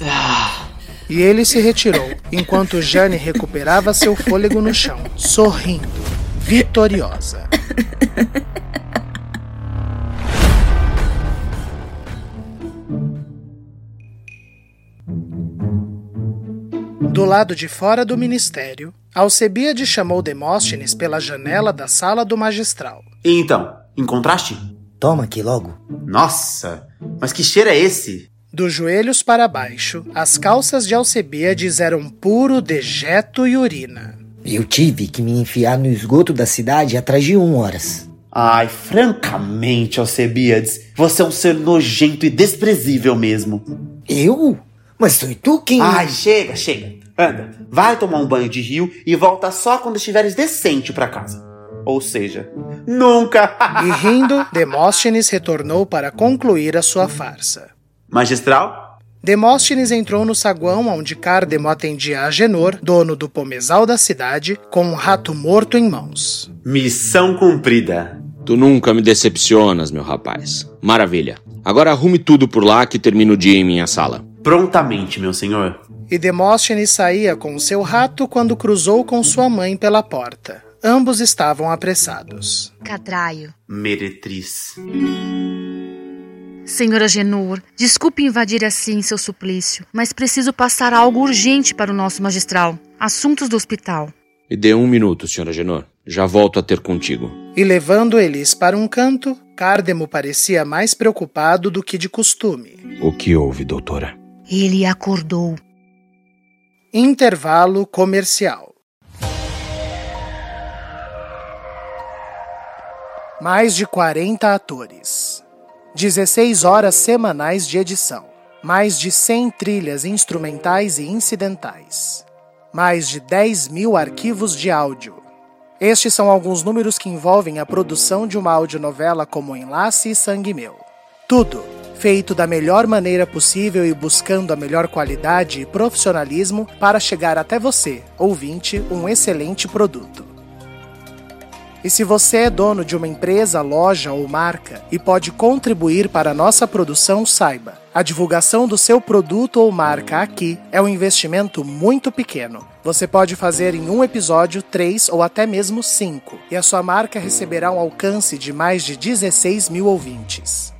[0.01, 0.62] Ah.
[1.09, 5.87] E ele se retirou, enquanto Jane recuperava seu fôlego no chão, sorrindo,
[6.39, 7.47] vitoriosa.
[17.11, 23.03] Do lado de fora do ministério, Alcebiades chamou Demóstenes pela janela da sala do magistral.
[23.23, 24.57] E então, encontraste?
[24.99, 25.77] Toma aqui logo.
[26.07, 26.87] Nossa,
[27.21, 28.32] mas que cheiro é esse?
[28.55, 34.15] Dos joelhos para baixo, as calças de Alcebiades eram puro dejeto e urina.
[34.45, 38.07] Eu tive que me enfiar no esgoto da cidade atrás de um horas.
[38.31, 43.63] Ai, francamente, Alcebiades, você é um ser nojento e desprezível mesmo.
[44.07, 44.59] Eu?
[44.99, 45.81] Mas foi tu quem.
[45.81, 46.93] Ai, chega, chega.
[47.17, 51.43] Anda, vai tomar um banho de rio e volta só quando estiveres decente para casa.
[51.85, 52.47] Ou seja,
[52.85, 53.57] nunca!
[53.83, 57.73] e rindo, Demóstenes retornou para concluir a sua farsa.
[58.13, 58.99] Magistral?
[59.23, 64.85] Demóstenes entrou no saguão onde Cardemo atendia a Agenor, dono do pomezal da cidade, com
[64.85, 66.51] um rato morto em mãos.
[66.63, 68.21] Missão cumprida.
[68.45, 70.69] Tu nunca me decepcionas, meu rapaz.
[70.79, 71.39] Maravilha.
[71.65, 74.23] Agora arrume tudo por lá que termino o dia em minha sala.
[74.43, 75.79] Prontamente, meu senhor.
[76.11, 80.63] E Demóstenes saía com seu rato quando cruzou com sua mãe pela porta.
[80.83, 82.71] Ambos estavam apressados.
[82.83, 83.51] Catraio.
[83.67, 84.75] Meretriz.
[86.65, 92.23] Senhora Genor, desculpe invadir assim seu suplício, mas preciso passar algo urgente para o nosso
[92.23, 92.79] magistral.
[92.97, 94.09] Assuntos do hospital.
[94.49, 95.85] Me dê um minuto, senhora Genor.
[96.05, 97.31] Já volto a ter contigo.
[97.55, 102.77] E levando eles para um canto, Cardemo parecia mais preocupado do que de costume.
[103.01, 104.17] O que houve, doutora?
[104.49, 105.55] Ele acordou.
[106.93, 108.73] Intervalo comercial.
[113.41, 115.32] Mais de 40 atores.
[115.95, 118.25] 16 horas semanais de edição.
[118.63, 122.25] Mais de 100 trilhas instrumentais e incidentais.
[122.73, 125.21] Mais de 10 mil arquivos de áudio.
[125.79, 130.53] Estes são alguns números que envolvem a produção de uma audionovela como Enlace e Sangue
[130.53, 130.75] Meu.
[131.27, 131.63] Tudo
[131.95, 137.59] feito da melhor maneira possível e buscando a melhor qualidade e profissionalismo para chegar até
[137.59, 140.32] você, ouvinte, um excelente produto.
[141.83, 146.31] E se você é dono de uma empresa, loja ou marca e pode contribuir para
[146.31, 147.77] a nossa produção, saiba.
[147.93, 152.65] A divulgação do seu produto ou marca aqui é um investimento muito pequeno.
[152.83, 157.19] Você pode fazer em um episódio três ou até mesmo cinco, e a sua marca
[157.19, 160.73] receberá um alcance de mais de 16 mil ouvintes.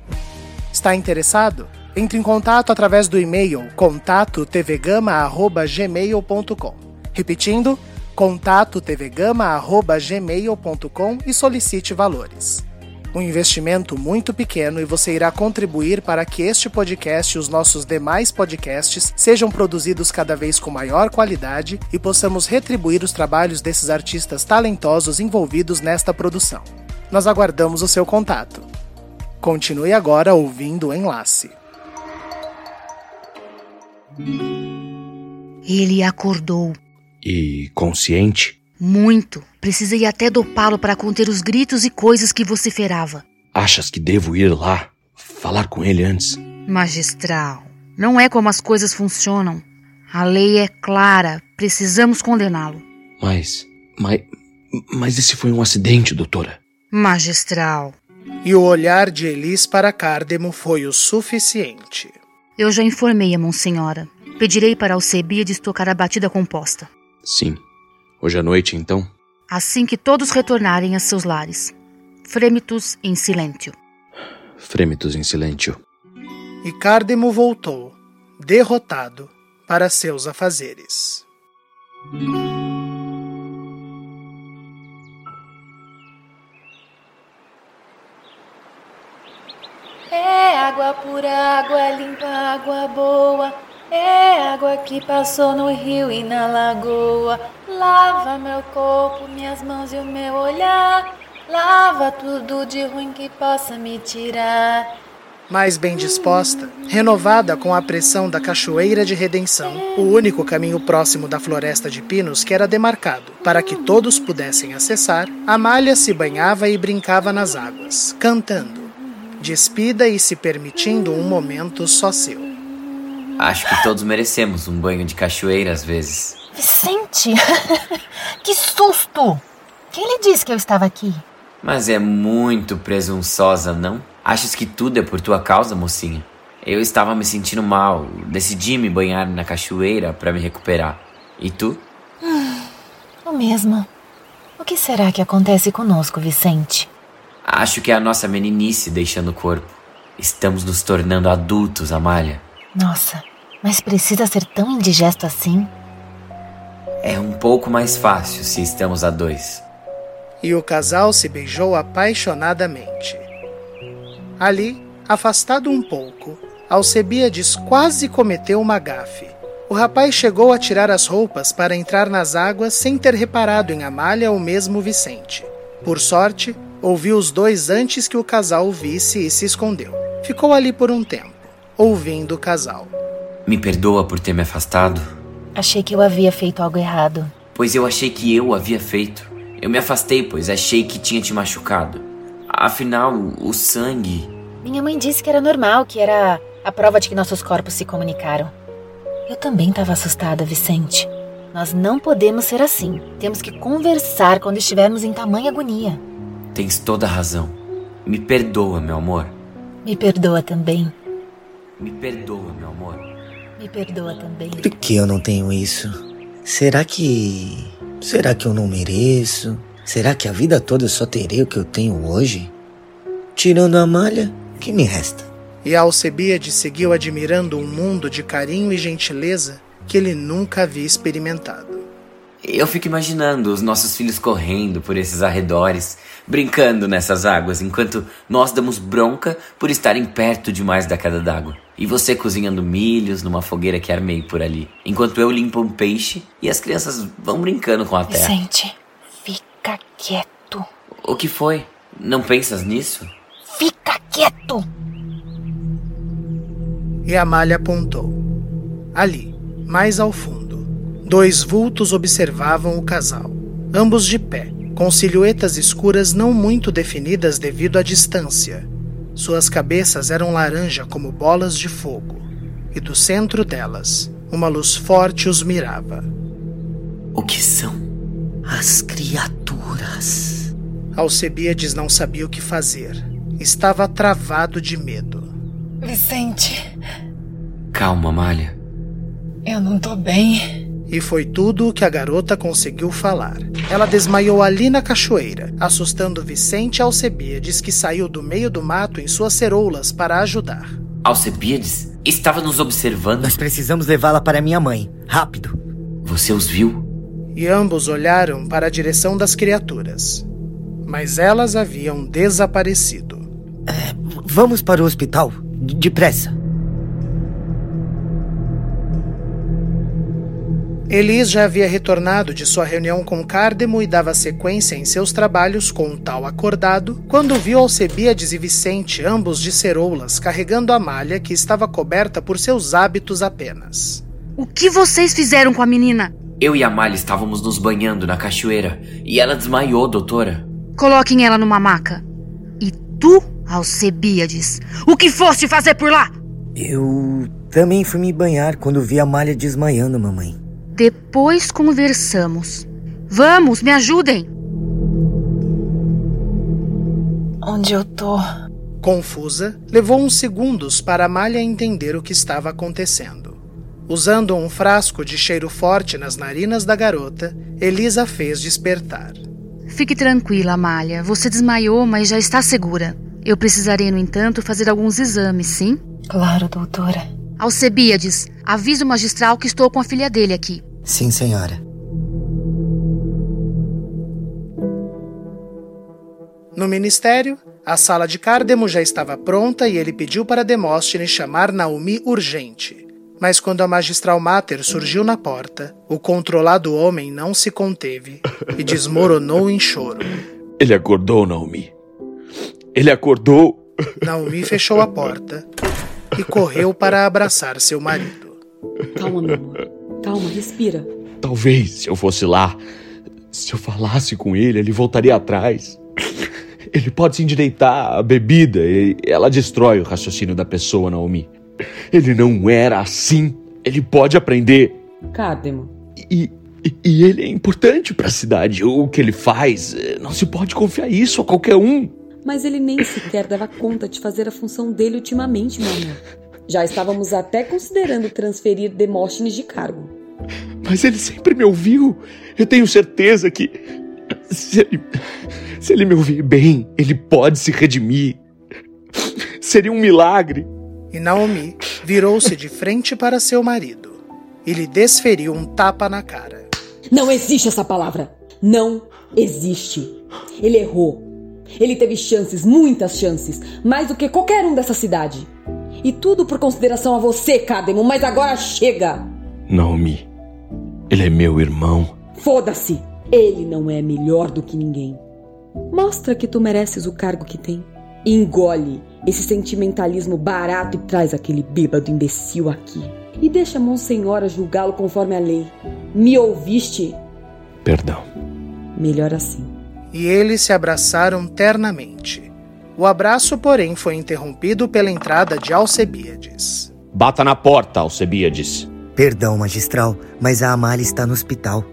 [0.72, 1.68] Está interessado?
[1.94, 6.74] Entre em contato através do e-mail contato tvgama@gmail.com.
[7.12, 7.78] Repetindo,
[8.14, 12.64] contato tvgama@gmail.com e solicite valores.
[13.14, 17.84] Um investimento muito pequeno e você irá contribuir para que este podcast e os nossos
[17.84, 23.88] demais podcasts sejam produzidos cada vez com maior qualidade e possamos retribuir os trabalhos desses
[23.88, 26.64] artistas talentosos envolvidos nesta produção.
[27.08, 28.62] Nós aguardamos o seu contato.
[29.40, 31.52] Continue agora ouvindo o enlace.
[35.64, 36.72] Ele acordou.
[37.24, 38.60] E consciente?
[38.78, 39.42] Muito.
[39.60, 43.24] Precisei até dopá-lo para conter os gritos e coisas que vociferava.
[43.52, 44.90] Achas que devo ir lá?
[45.14, 46.36] Falar com ele antes?
[46.66, 47.62] Magistral,
[47.96, 49.62] não é como as coisas funcionam.
[50.12, 51.42] A lei é clara.
[51.56, 52.82] Precisamos condená-lo.
[53.20, 53.66] Mas.
[53.98, 54.20] Mas.
[54.92, 56.60] Mas esse foi um acidente, doutora.
[56.90, 57.94] Magistral.
[58.44, 62.10] E o olhar de Elis para Cardemo foi o suficiente.
[62.58, 64.08] Eu já informei a Monsenhora.
[64.38, 66.88] Pedirei para Alcebiades tocar a batida composta.
[67.24, 67.56] Sim.
[68.20, 69.08] Hoje à noite, então?
[69.50, 71.74] Assim que todos retornarem a seus lares.
[72.26, 73.72] Fremitus em silêncio.
[74.58, 75.80] Fremitus em silêncio.
[76.64, 77.94] E Cardemo voltou,
[78.40, 79.30] derrotado,
[79.66, 81.24] para seus afazeres.
[90.10, 93.73] É água pura, água limpa, água boa.
[93.96, 97.38] É água que passou no rio e na lagoa.
[97.68, 101.16] Lava meu corpo, minhas mãos e o meu olhar.
[101.48, 104.98] Lava tudo de ruim que possa me tirar.
[105.48, 111.28] Mais bem disposta, renovada com a pressão da Cachoeira de Redenção, o único caminho próximo
[111.28, 116.68] da floresta de pinos que era demarcado para que todos pudessem acessar, Amália se banhava
[116.68, 118.90] e brincava nas águas, cantando,
[119.40, 122.53] despida e se permitindo um momento só seu.
[123.38, 126.36] Acho que todos merecemos um banho de cachoeira às vezes.
[126.54, 127.34] Vicente!
[128.42, 129.40] que susto!
[129.90, 131.14] Quem lhe disse que eu estava aqui?
[131.62, 134.02] Mas é muito presunçosa, não?
[134.24, 136.24] Achas que tudo é por tua causa, mocinha?
[136.66, 140.98] Eu estava me sentindo mal, decidi me banhar na cachoeira para me recuperar.
[141.38, 141.78] E tu?
[142.22, 142.60] Hum,
[143.24, 143.86] o mesmo.
[144.58, 146.88] O que será que acontece conosco, Vicente?
[147.44, 149.66] Acho que é a nossa meninice deixando o corpo.
[150.18, 152.40] Estamos nos tornando adultos, Amália.
[152.74, 153.22] Nossa,
[153.62, 155.66] mas precisa ser tão indigesto assim?
[157.02, 159.62] É um pouco mais fácil se estamos a dois.
[160.42, 163.16] E o casal se beijou apaixonadamente.
[164.38, 169.26] Ali, afastado um pouco, Alcebiades quase cometeu uma gafe.
[169.68, 173.84] O rapaz chegou a tirar as roupas para entrar nas águas sem ter reparado em
[173.84, 175.44] Amália ou mesmo Vicente.
[175.84, 179.92] Por sorte, ouviu os dois antes que o casal o visse e se escondeu.
[180.24, 181.33] Ficou ali por um tempo,
[181.76, 182.86] ouvindo o casal.
[183.46, 185.00] Me perdoa por ter me afastado?
[185.54, 187.30] Achei que eu havia feito algo errado.
[187.54, 189.30] Pois eu achei que eu havia feito.
[189.60, 192.00] Eu me afastei, pois achei que tinha te machucado.
[192.48, 194.28] Afinal, o sangue.
[194.62, 197.84] Minha mãe disse que era normal, que era a prova de que nossos corpos se
[197.84, 198.50] comunicaram.
[199.28, 201.08] Eu também estava assustada, Vicente.
[201.52, 203.00] Nós não podemos ser assim.
[203.18, 205.98] Temos que conversar quando estivermos em tamanha agonia.
[206.52, 207.48] Tens toda a razão.
[208.04, 209.26] Me perdoa, meu amor.
[209.84, 210.92] Me perdoa também.
[211.84, 212.96] Me perdoa, meu amor.
[213.60, 214.48] Me perdoa também.
[214.48, 215.90] Por que eu não tenho isso?
[216.42, 217.58] Será que.
[218.00, 219.58] Será que eu não mereço?
[219.84, 222.50] Será que a vida toda eu só terei o que eu tenho hoje?
[223.36, 225.26] Tirando a malha, o que me resta?
[225.62, 231.83] E Alcebiades seguiu admirando um mundo de carinho e gentileza que ele nunca havia experimentado.
[232.46, 238.52] Eu fico imaginando os nossos filhos correndo por esses arredores, brincando nessas águas, enquanto nós
[238.52, 241.56] damos bronca por estarem perto demais da queda d'água.
[241.78, 246.22] E você cozinhando milhos numa fogueira que armei por ali, enquanto eu limpo um peixe
[246.42, 248.28] e as crianças vão brincando com a terra.
[248.28, 248.76] Vicente,
[249.24, 250.62] fica quieto.
[251.02, 251.64] O que foi?
[251.98, 253.08] Não pensas nisso?
[253.58, 254.62] Fica quieto!
[257.06, 258.12] E Amália apontou.
[258.94, 259.34] Ali,
[259.66, 260.43] mais ao fundo,
[261.04, 263.30] dois vultos observavam o casal,
[263.72, 268.68] ambos de pé, com silhuetas escuras não muito definidas devido à distância.
[269.14, 272.20] Suas cabeças eram laranja como bolas de fogo,
[272.74, 276.04] e do centro delas, uma luz forte os mirava.
[277.14, 277.74] O que são?
[278.44, 280.54] As criaturas.
[280.96, 283.04] Alcebiades não sabia o que fazer.
[283.38, 285.32] Estava travado de medo.
[285.80, 286.76] Vicente.
[287.72, 288.58] Calma, Malha.
[289.44, 290.63] Eu não tô bem.
[290.94, 293.36] E foi tudo o que a garota conseguiu falar.
[293.68, 299.08] Ela desmaiou ali na cachoeira, assustando Vicente Alcebiades, que saiu do meio do mato em
[299.08, 300.70] suas ceroulas para ajudar.
[301.02, 303.24] Alcebiades estava nos observando.
[303.24, 304.88] Nós precisamos levá-la para minha mãe.
[305.08, 305.58] Rápido.
[306.04, 306.88] Você os viu?
[307.34, 310.24] E ambos olharam para a direção das criaturas.
[310.86, 313.18] Mas elas haviam desaparecido.
[313.66, 315.32] É, vamos para o hospital.
[315.42, 316.43] Depressa.
[320.88, 325.72] Elis já havia retornado de sua reunião com Cardemo e dava sequência em seus trabalhos
[325.72, 331.18] com um tal acordado, quando viu Alcebiades e Vicente, ambos de ceroulas, carregando a malha
[331.18, 334.04] que estava coberta por seus hábitos apenas.
[334.36, 336.14] O que vocês fizeram com a menina?
[336.40, 340.46] Eu e a Malha estávamos nos banhando na cachoeira e ela desmaiou, doutora.
[340.76, 342.04] Coloquem ela numa maca.
[342.60, 346.10] E tu, Alcebiades, o que foste fazer por lá?
[346.56, 350.43] Eu também fui me banhar quando vi a malha desmaiando, mamãe.
[350.74, 352.66] Depois conversamos.
[353.06, 354.28] Vamos, me ajudem.
[357.40, 358.18] Onde eu tô?
[358.82, 363.36] Confusa, levou uns segundos para a malha entender o que estava acontecendo.
[363.88, 369.12] Usando um frasco de cheiro forte nas narinas da garota, Elisa fez despertar.
[369.68, 371.04] Fique tranquila, Malha.
[371.04, 372.96] Você desmaiou, mas já está segura.
[373.24, 375.78] Eu precisarei, no entanto, fazer alguns exames, sim?
[376.08, 377.14] Claro, doutora.
[377.44, 380.62] Alcebiades, avise o magistral que estou com a filha dele aqui.
[380.82, 381.60] Sim, senhora.
[386.56, 387.36] No ministério,
[387.66, 392.86] a sala de Cardemo já estava pronta e ele pediu para Demóstenes chamar Naomi urgente.
[393.20, 398.22] Mas quando a magistral Mater surgiu na porta, o controlado homem não se conteve
[398.56, 400.00] e desmoronou em choro.
[400.58, 401.70] Ele acordou, Naomi.
[402.74, 403.74] Ele acordou.
[404.02, 405.46] Naomi fechou a porta
[406.18, 408.36] e correu para abraçar seu marido.
[408.96, 409.70] Calma, meu amor.
[410.02, 410.86] Calma, respira.
[411.20, 412.56] Talvez, se eu fosse lá,
[413.30, 415.78] se eu falasse com ele, ele voltaria atrás.
[416.72, 421.28] Ele pode se endireitar a bebida e ela destrói o raciocínio da pessoa, Naomi.
[421.92, 423.34] Ele não era assim.
[423.64, 424.74] Ele pode aprender.
[425.12, 425.68] Cardemo.
[426.10, 426.30] E,
[426.64, 428.64] e, e ele é importante para a cidade.
[428.64, 431.88] O que ele faz, não se pode confiar isso a qualquer um.
[432.24, 435.96] Mas ele nem sequer dava conta de fazer a função dele ultimamente, meu amor.
[436.48, 439.88] Já estávamos até considerando transferir Demóstenes de cargo.
[440.68, 441.96] Mas ele sempre me ouviu.
[442.38, 443.50] Eu tenho certeza que.
[444.30, 444.80] Se ele,
[445.60, 448.16] se ele me ouvir bem, ele pode se redimir.
[449.40, 450.46] Seria um milagre.
[450.92, 453.94] E Naomi virou-se de frente para seu marido
[454.46, 456.48] e lhe desferiu um tapa na cara.
[456.90, 458.14] Não existe essa palavra.
[458.40, 458.82] Não
[459.16, 460.04] existe.
[460.40, 461.03] Ele errou.
[461.60, 465.26] Ele teve chances, muitas chances, mais do que qualquer um dessa cidade.
[465.82, 469.06] E tudo por consideração a você, Cademo, mas agora chega!
[469.48, 470.08] Naomi,
[470.90, 471.96] ele é meu irmão.
[472.14, 472.80] Foda-se!
[473.12, 474.98] Ele não é melhor do que ninguém.
[475.72, 477.62] Mostra que tu mereces o cargo que tem.
[478.04, 482.82] Engole esse sentimentalismo barato e traz aquele bêbado imbecil aqui.
[483.20, 485.46] E deixa a Monsenhora julgá-lo conforme a lei.
[485.94, 486.94] Me ouviste?
[487.62, 488.02] Perdão.
[488.76, 489.53] Melhor assim.
[489.94, 492.32] E eles se abraçaram ternamente.
[492.76, 496.74] O abraço, porém, foi interrompido pela entrada de Alcebiades.
[496.92, 498.68] Bata na porta, Alcebiades.
[498.96, 501.64] Perdão, magistral, mas a Amália está no hospital.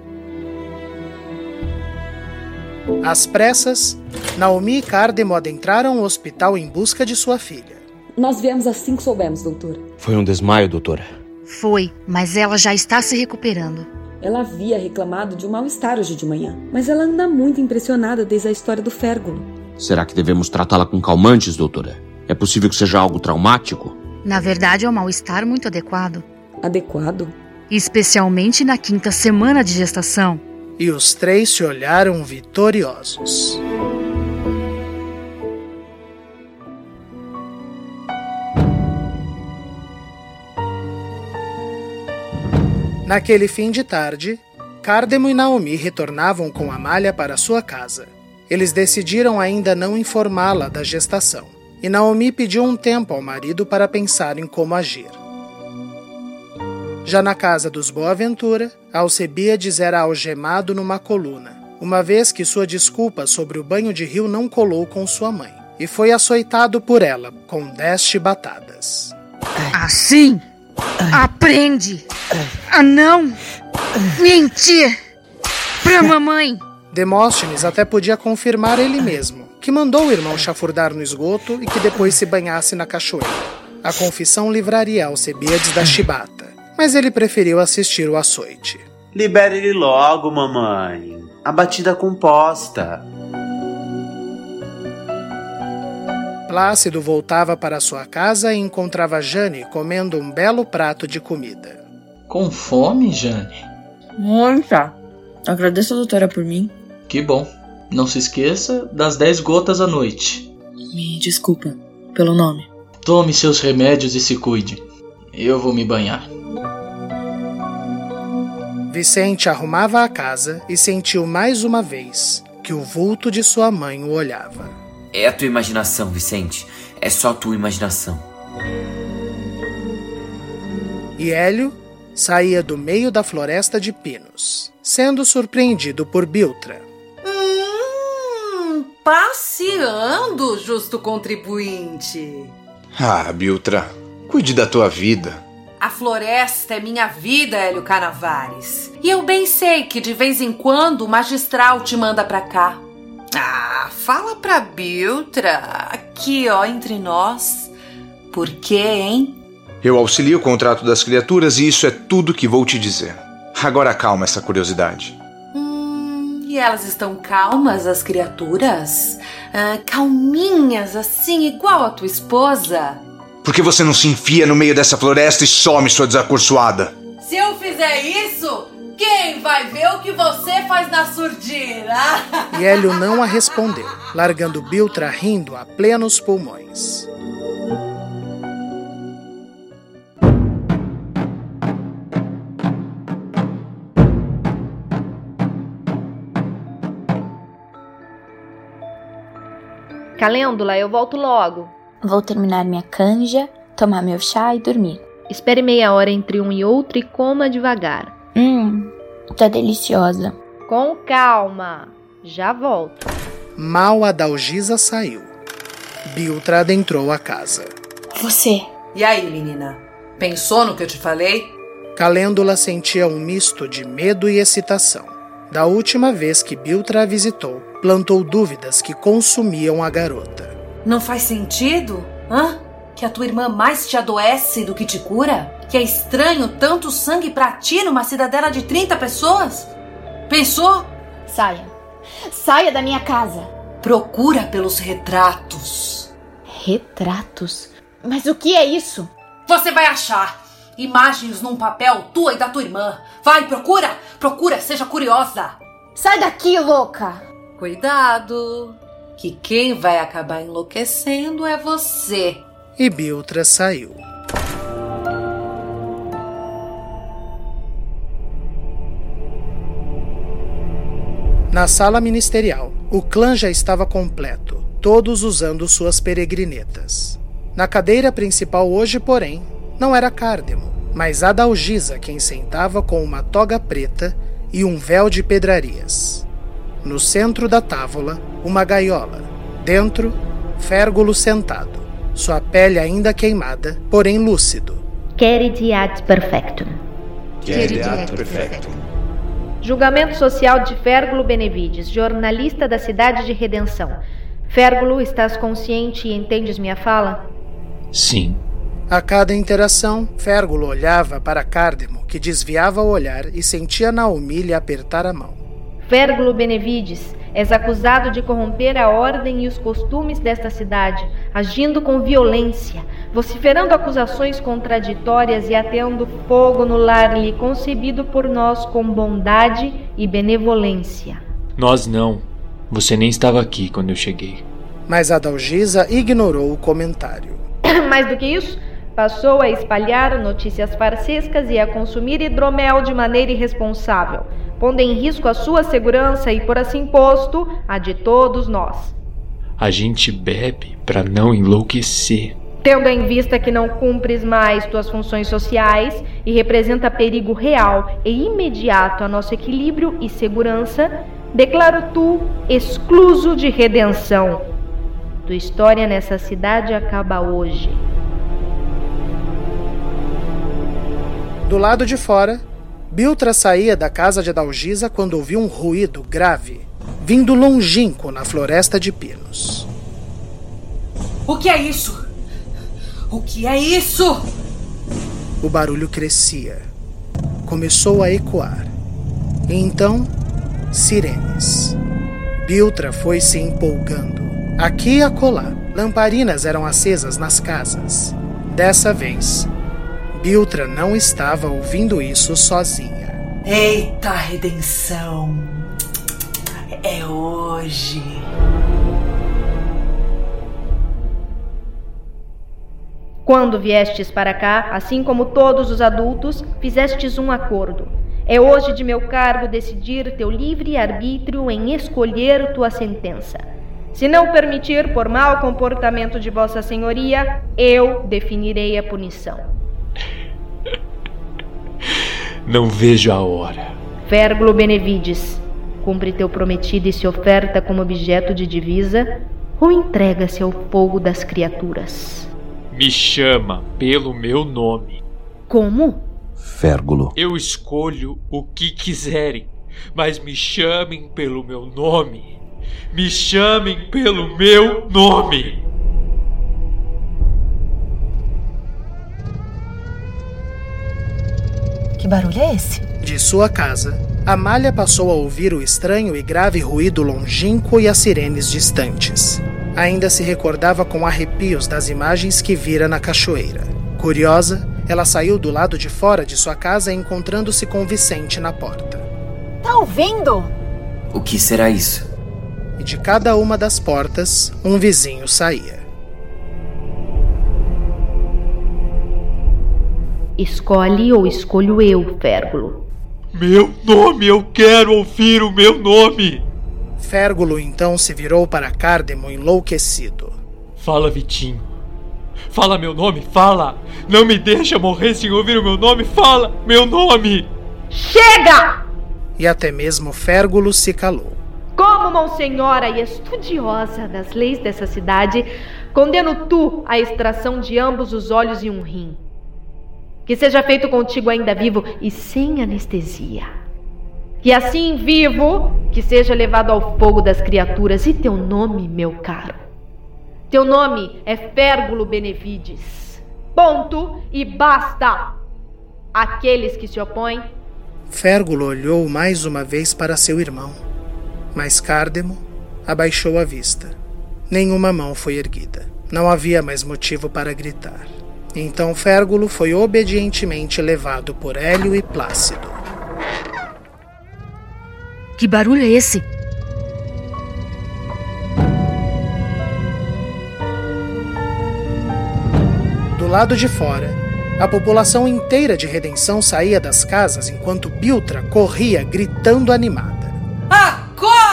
[3.03, 3.97] Às pressas,
[4.37, 7.81] Naomi e Cardemo adentraram o hospital em busca de sua filha.
[8.15, 9.79] Nós viemos assim que soubemos, doutora.
[9.97, 11.03] Foi um desmaio, doutora.
[11.43, 14.00] Foi, mas ela já está se recuperando.
[14.21, 18.47] Ela havia reclamado de um mal-estar hoje de manhã, mas ela anda muito impressionada desde
[18.47, 19.41] a história do férgulo.
[19.77, 21.97] Será que devemos tratá-la com calmantes, doutora?
[22.27, 23.97] É possível que seja algo traumático?
[24.23, 26.23] Na verdade, é um mal-estar muito adequado.
[26.61, 27.27] Adequado?
[27.69, 30.39] Especialmente na quinta semana de gestação.
[30.77, 33.59] E os três se olharam vitoriosos.
[43.11, 44.39] Naquele fim de tarde,
[44.81, 48.07] Cardemo e Naomi retornavam com Amália para sua casa.
[48.49, 51.45] Eles decidiram ainda não informá-la da gestação,
[51.83, 55.09] e Naomi pediu um tempo ao marido para pensar em como agir.
[57.03, 61.51] Já na casa dos Boaventura, Alcebiades era algemado numa coluna,
[61.81, 65.51] uma vez que sua desculpa sobre o banho de rio não colou com sua mãe,
[65.77, 69.13] e foi açoitado por ela com dez chibatadas.
[69.73, 70.39] Assim?
[71.13, 72.05] Aprende
[72.71, 73.33] a não
[74.19, 74.97] mentir
[75.83, 76.57] pra mamãe.
[76.93, 81.79] Demóstenes até podia confirmar ele mesmo, que mandou o irmão chafurdar no esgoto e que
[81.79, 83.27] depois se banhasse na cachoeira.
[83.83, 88.79] A confissão livraria Alcebiades da chibata, mas ele preferiu assistir o açoite.
[89.15, 91.19] Libere ele logo, mamãe.
[91.43, 93.03] A batida composta.
[96.51, 101.81] Plácido voltava para sua casa e encontrava Jane comendo um belo prato de comida.
[102.27, 103.55] Com fome, Jane?
[104.19, 104.93] Muita.
[105.47, 106.69] Agradeço a doutora por mim.
[107.07, 107.47] Que bom.
[107.89, 110.53] Não se esqueça das 10 gotas à noite.
[110.93, 111.73] Me desculpa
[112.13, 112.69] pelo nome.
[113.05, 114.83] Tome seus remédios e se cuide.
[115.33, 116.27] Eu vou me banhar.
[118.91, 124.03] Vicente arrumava a casa e sentiu mais uma vez que o vulto de sua mãe
[124.03, 124.80] o olhava.
[125.13, 126.65] É a tua imaginação, Vicente.
[126.99, 128.21] É só tua imaginação.
[131.17, 131.73] E Hélio
[132.15, 136.81] saía do meio da floresta de pinos, sendo surpreendido por Biltra.
[137.25, 142.49] Hum, passeando, justo contribuinte.
[142.99, 143.91] Ah, Biltra,
[144.29, 145.43] cuide da tua vida.
[145.79, 148.91] A floresta é minha vida, Hélio Canavares.
[149.01, 152.79] E eu bem sei que de vez em quando o magistral te manda pra cá.
[153.35, 155.57] Ah, fala pra Biltra,
[155.89, 157.69] aqui ó, entre nós.
[158.31, 159.35] Por quê, hein?
[159.83, 163.15] Eu auxilio o contrato das criaturas e isso é tudo que vou te dizer.
[163.63, 165.17] Agora calma essa curiosidade.
[165.55, 169.17] Hum, e elas estão calmas, as criaturas?
[169.53, 172.97] Ah, calminhas, assim, igual a tua esposa?
[173.43, 176.93] Por que você não se enfia no meio dessa floresta e some, sua desacursoada?
[177.27, 178.67] Se eu fizer isso,
[178.97, 181.95] quem vai ver o que você faz na surdina?
[182.59, 187.07] E Hélio não a respondeu, largando Biltra rindo a plenos pulmões.
[200.17, 201.67] Calêndula, eu volto logo.
[202.03, 205.01] Vou terminar minha canja, tomar meu chá e dormir.
[205.31, 208.20] Espere meia hora entre um e outro e coma devagar.
[209.35, 210.33] Tá deliciosa.
[210.67, 211.89] Com calma.
[212.23, 213.07] Já volto.
[213.57, 215.21] Mal a Dalgisa saiu.
[216.13, 217.65] Biltra adentrou a casa.
[218.21, 218.61] Você.
[218.95, 219.77] E aí, menina?
[220.19, 221.43] Pensou no que eu te falei?
[221.95, 225.05] Calêndula sentia um misto de medo e excitação.
[225.51, 230.49] Da última vez que Biltra a visitou, plantou dúvidas que consumiam a garota.
[230.85, 232.05] Não faz sentido?
[232.29, 232.60] Hã?
[233.01, 235.59] Que a tua irmã mais te adoece do que te cura?
[235.67, 239.67] Que é estranho tanto sangue pra ti numa cidadela de 30 pessoas?
[240.29, 240.85] Pensou?
[241.25, 241.65] Saia.
[242.31, 243.41] Saia da minha casa.
[243.81, 246.13] Procura pelos retratos.
[246.63, 247.71] Retratos?
[248.03, 249.09] Mas o que é isso?
[249.47, 250.39] Você vai achar.
[250.77, 252.99] Imagens num papel tua e da tua irmã.
[253.23, 253.97] Vai, procura!
[254.19, 255.55] Procura, seja curiosa.
[255.95, 257.19] Sai daqui, louca!
[257.57, 258.75] Cuidado,
[259.17, 262.37] que quem vai acabar enlouquecendo é você.
[262.81, 263.91] E Biltra saiu.
[271.51, 277.19] Na sala ministerial, o clã já estava completo, todos usando suas peregrinetas.
[277.55, 279.43] Na cadeira principal hoje, porém,
[279.79, 284.17] não era Cárdemo, mas Adalgisa quem sentava com uma toga preta
[284.51, 286.25] e um véu de pedrarias.
[286.83, 289.21] No centro da távola, uma gaiola.
[289.63, 290.11] Dentro,
[290.57, 291.80] Férgulo sentado,
[292.13, 294.83] sua pele ainda queimada, porém lúcido.
[295.17, 296.67] Querid ad perfectum.
[297.41, 298.71] Querid ad perfectum.
[299.61, 303.91] Julgamento social de Férgulo Benevides, jornalista da cidade de Redenção.
[304.49, 307.29] Férgulo, estás consciente e entendes minha fala?
[307.91, 308.35] Sim.
[308.89, 314.53] A cada interação, Férgulo olhava para Cárdemo, que desviava o olhar e sentia Naomi lhe
[314.53, 315.33] apertar a mão.
[315.87, 322.01] Férgulo Benevides, és acusado de corromper a ordem e os costumes desta cidade, agindo com
[322.01, 322.81] violência,
[323.13, 330.07] vociferando acusações contraditórias e atendo fogo no lar lhe concebido por nós com bondade e
[330.07, 331.21] benevolência.
[331.57, 332.21] Nós não.
[332.69, 334.43] Você nem estava aqui quando eu cheguei.
[334.87, 337.35] Mas Adalgisa ignorou o comentário.
[337.89, 338.57] Mais do que isso,
[338.95, 344.25] passou a espalhar notícias farsescas e a consumir hidromel de maneira irresponsável,
[344.61, 348.95] pondo em risco a sua segurança e, por assim posto, a de todos nós.
[349.57, 352.35] A gente bebe para não enlouquecer.
[352.61, 358.27] Tendo em vista que não cumpres mais tuas funções sociais e representa perigo real e
[358.27, 364.43] imediato a nosso equilíbrio e segurança, declaro tu excluso de redenção.
[365.25, 367.71] Tua história nessa cidade acaba hoje.
[371.49, 372.39] Do lado de fora,
[372.91, 376.59] Biltra saía da casa de Adalgisa quando ouviu um ruído grave,
[377.05, 379.65] vindo longínquo na floresta de pinos.
[381.25, 382.05] O que é isso?
[383.09, 384.21] O que é isso?
[385.41, 386.61] O barulho crescia.
[387.45, 388.67] Começou a ecoar.
[389.47, 390.05] E então,
[390.73, 391.77] sirenes.
[392.45, 394.21] Biltra foi se empolgando.
[394.57, 398.13] Aqui e acolá, lamparinas eram acesas nas casas.
[398.53, 399.47] Dessa vez,
[400.21, 403.41] Biltra não estava ouvindo isso sozinha.
[403.43, 405.35] Eita redenção!
[406.83, 408.03] É hoje!
[413.25, 417.87] Quando viestes para cá, assim como todos os adultos, fizestes um acordo.
[418.27, 423.39] É hoje de meu cargo decidir teu livre arbítrio em escolher tua sentença.
[423.91, 429.60] Se não permitir por mau comportamento de Vossa Senhoria, eu definirei a punição.
[432.51, 433.73] Não vejo a hora.
[434.09, 435.41] Férgulo Benevides,
[435.85, 439.21] cumpre teu prometido e se oferta como objeto de divisa,
[439.57, 442.29] ou entrega-se ao fogo das criaturas?
[442.73, 445.01] Me chama pelo meu nome.
[445.47, 446.03] Como?
[446.35, 447.13] Férgulo.
[447.15, 449.47] Eu escolho o que quiserem,
[449.95, 452.37] mas me chamem pelo meu nome.
[452.93, 455.70] Me chamem pelo meu nome.
[462.01, 462.81] Que barulho é esse?
[462.99, 463.95] De sua casa,
[464.25, 469.39] Amália passou a ouvir o estranho e grave ruído longínquo e as sirenes distantes.
[469.75, 473.61] Ainda se recordava com arrepios das imagens que vira na cachoeira.
[473.99, 478.99] Curiosa, ela saiu do lado de fora de sua casa encontrando-se com Vicente na porta.
[479.61, 480.43] Tá ouvindo?
[481.13, 482.09] O que será isso?
[482.79, 485.80] E de cada uma das portas, um vizinho saía.
[490.41, 492.87] Escolhe ou escolho eu, Férgulo?
[493.31, 496.43] Meu nome, eu quero ouvir o meu nome!
[496.97, 500.33] Férgulo então se virou para Cárdemo enlouquecido.
[500.75, 501.61] Fala, Vitinho.
[502.49, 503.77] Fala meu nome, fala!
[504.09, 507.47] Não me deixa morrer sem ouvir o meu nome, fala meu nome!
[507.87, 508.83] Chega!
[509.37, 511.33] E até mesmo Férgulo se calou.
[511.77, 515.45] Como monsenhora e estudiosa das leis dessa cidade,
[515.93, 519.15] condeno tu a extração de ambos os olhos e um rim.
[520.31, 523.43] Que seja feito contigo ainda vivo e sem anestesia.
[524.41, 529.55] Que assim vivo, que seja levado ao fogo das criaturas e teu nome, meu caro.
[530.49, 533.21] Teu nome é Férgulo Benevides.
[533.53, 535.33] Ponto e basta!
[536.13, 537.43] Aqueles que se opõem.
[538.09, 540.71] Férgulo olhou mais uma vez para seu irmão,
[541.53, 542.37] mas Cárdemo
[542.87, 543.89] abaixou a vista.
[544.49, 545.89] Nenhuma mão foi erguida.
[546.09, 548.20] Não havia mais motivo para gritar.
[548.55, 552.69] Então Férgulo foi obedientemente levado por Hélio e Plácido.
[555.37, 556.21] Que barulho é esse?
[563.17, 564.13] Do lado de fora,
[564.59, 570.31] a população inteira de Redenção saía das casas enquanto Biltra corria gritando animada.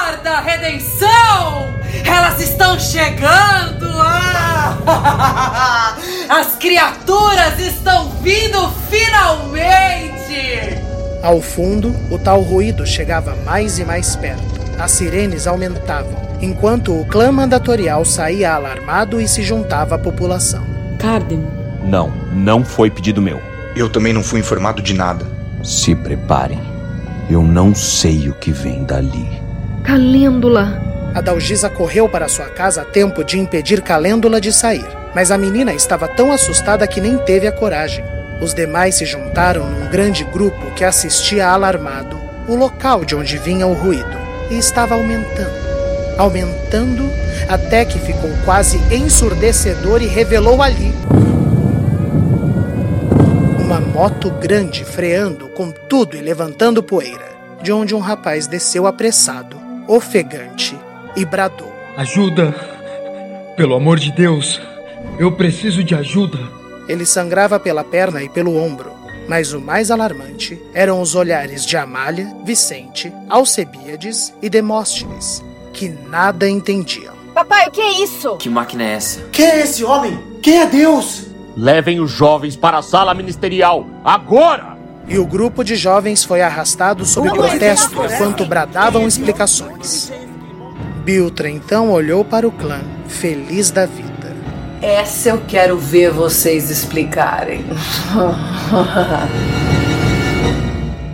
[0.09, 1.75] Acorda, Redenção!
[2.03, 3.87] Elas estão chegando!
[4.01, 5.95] Ah!
[6.31, 10.79] As criaturas estão vindo finalmente!
[11.23, 14.43] Ao fundo, o tal ruído chegava mais e mais perto.
[14.79, 20.65] As sirenes aumentavam, enquanto o clã mandatorial saía alarmado e se juntava à população.
[20.99, 21.53] Cárdemo.
[21.85, 23.43] Não, não foi pedido meu.
[23.77, 25.27] Eu também não fui informado de nada.
[25.63, 26.63] Se preparem.
[27.29, 29.48] Eu não sei o que vem dali.
[29.89, 30.83] Calêndula.
[31.15, 34.85] A Dalgisa correu para sua casa a tempo de impedir Calêndula de sair,
[35.15, 38.05] mas a menina estava tão assustada que nem teve a coragem.
[38.39, 43.67] Os demais se juntaram num grande grupo que assistia alarmado o local de onde vinha
[43.67, 44.15] o ruído
[44.51, 45.57] e estava aumentando,
[46.19, 47.11] aumentando
[47.49, 50.93] até que ficou quase ensurdecedor e revelou ali
[53.59, 57.31] uma moto grande freando com tudo e levantando poeira,
[57.63, 60.79] de onde um rapaz desceu apressado, ofegante
[61.17, 62.55] e bradou: Ajuda!
[63.57, 64.61] Pelo amor de Deus,
[65.19, 66.39] eu preciso de ajuda.
[66.89, 68.93] Ele sangrava pela perna e pelo ombro,
[69.29, 76.49] mas o mais alarmante eram os olhares de Amália, Vicente, Alcebíades e Demóstenes, que nada
[76.49, 77.15] entendiam.
[77.35, 78.37] Papai, o que é isso?
[78.37, 79.21] Que máquina é essa?
[79.33, 80.19] Quem é esse homem?
[80.41, 81.27] Quem é Deus?
[81.57, 84.78] Levem os jovens para a sala ministerial, agora!
[85.09, 90.13] E o grupo de jovens foi arrastado sob protesto enquanto bradavam explicações.
[91.03, 94.37] Biltra então olhou para o clã, feliz da vida.
[94.83, 97.65] Essa eu quero ver vocês explicarem.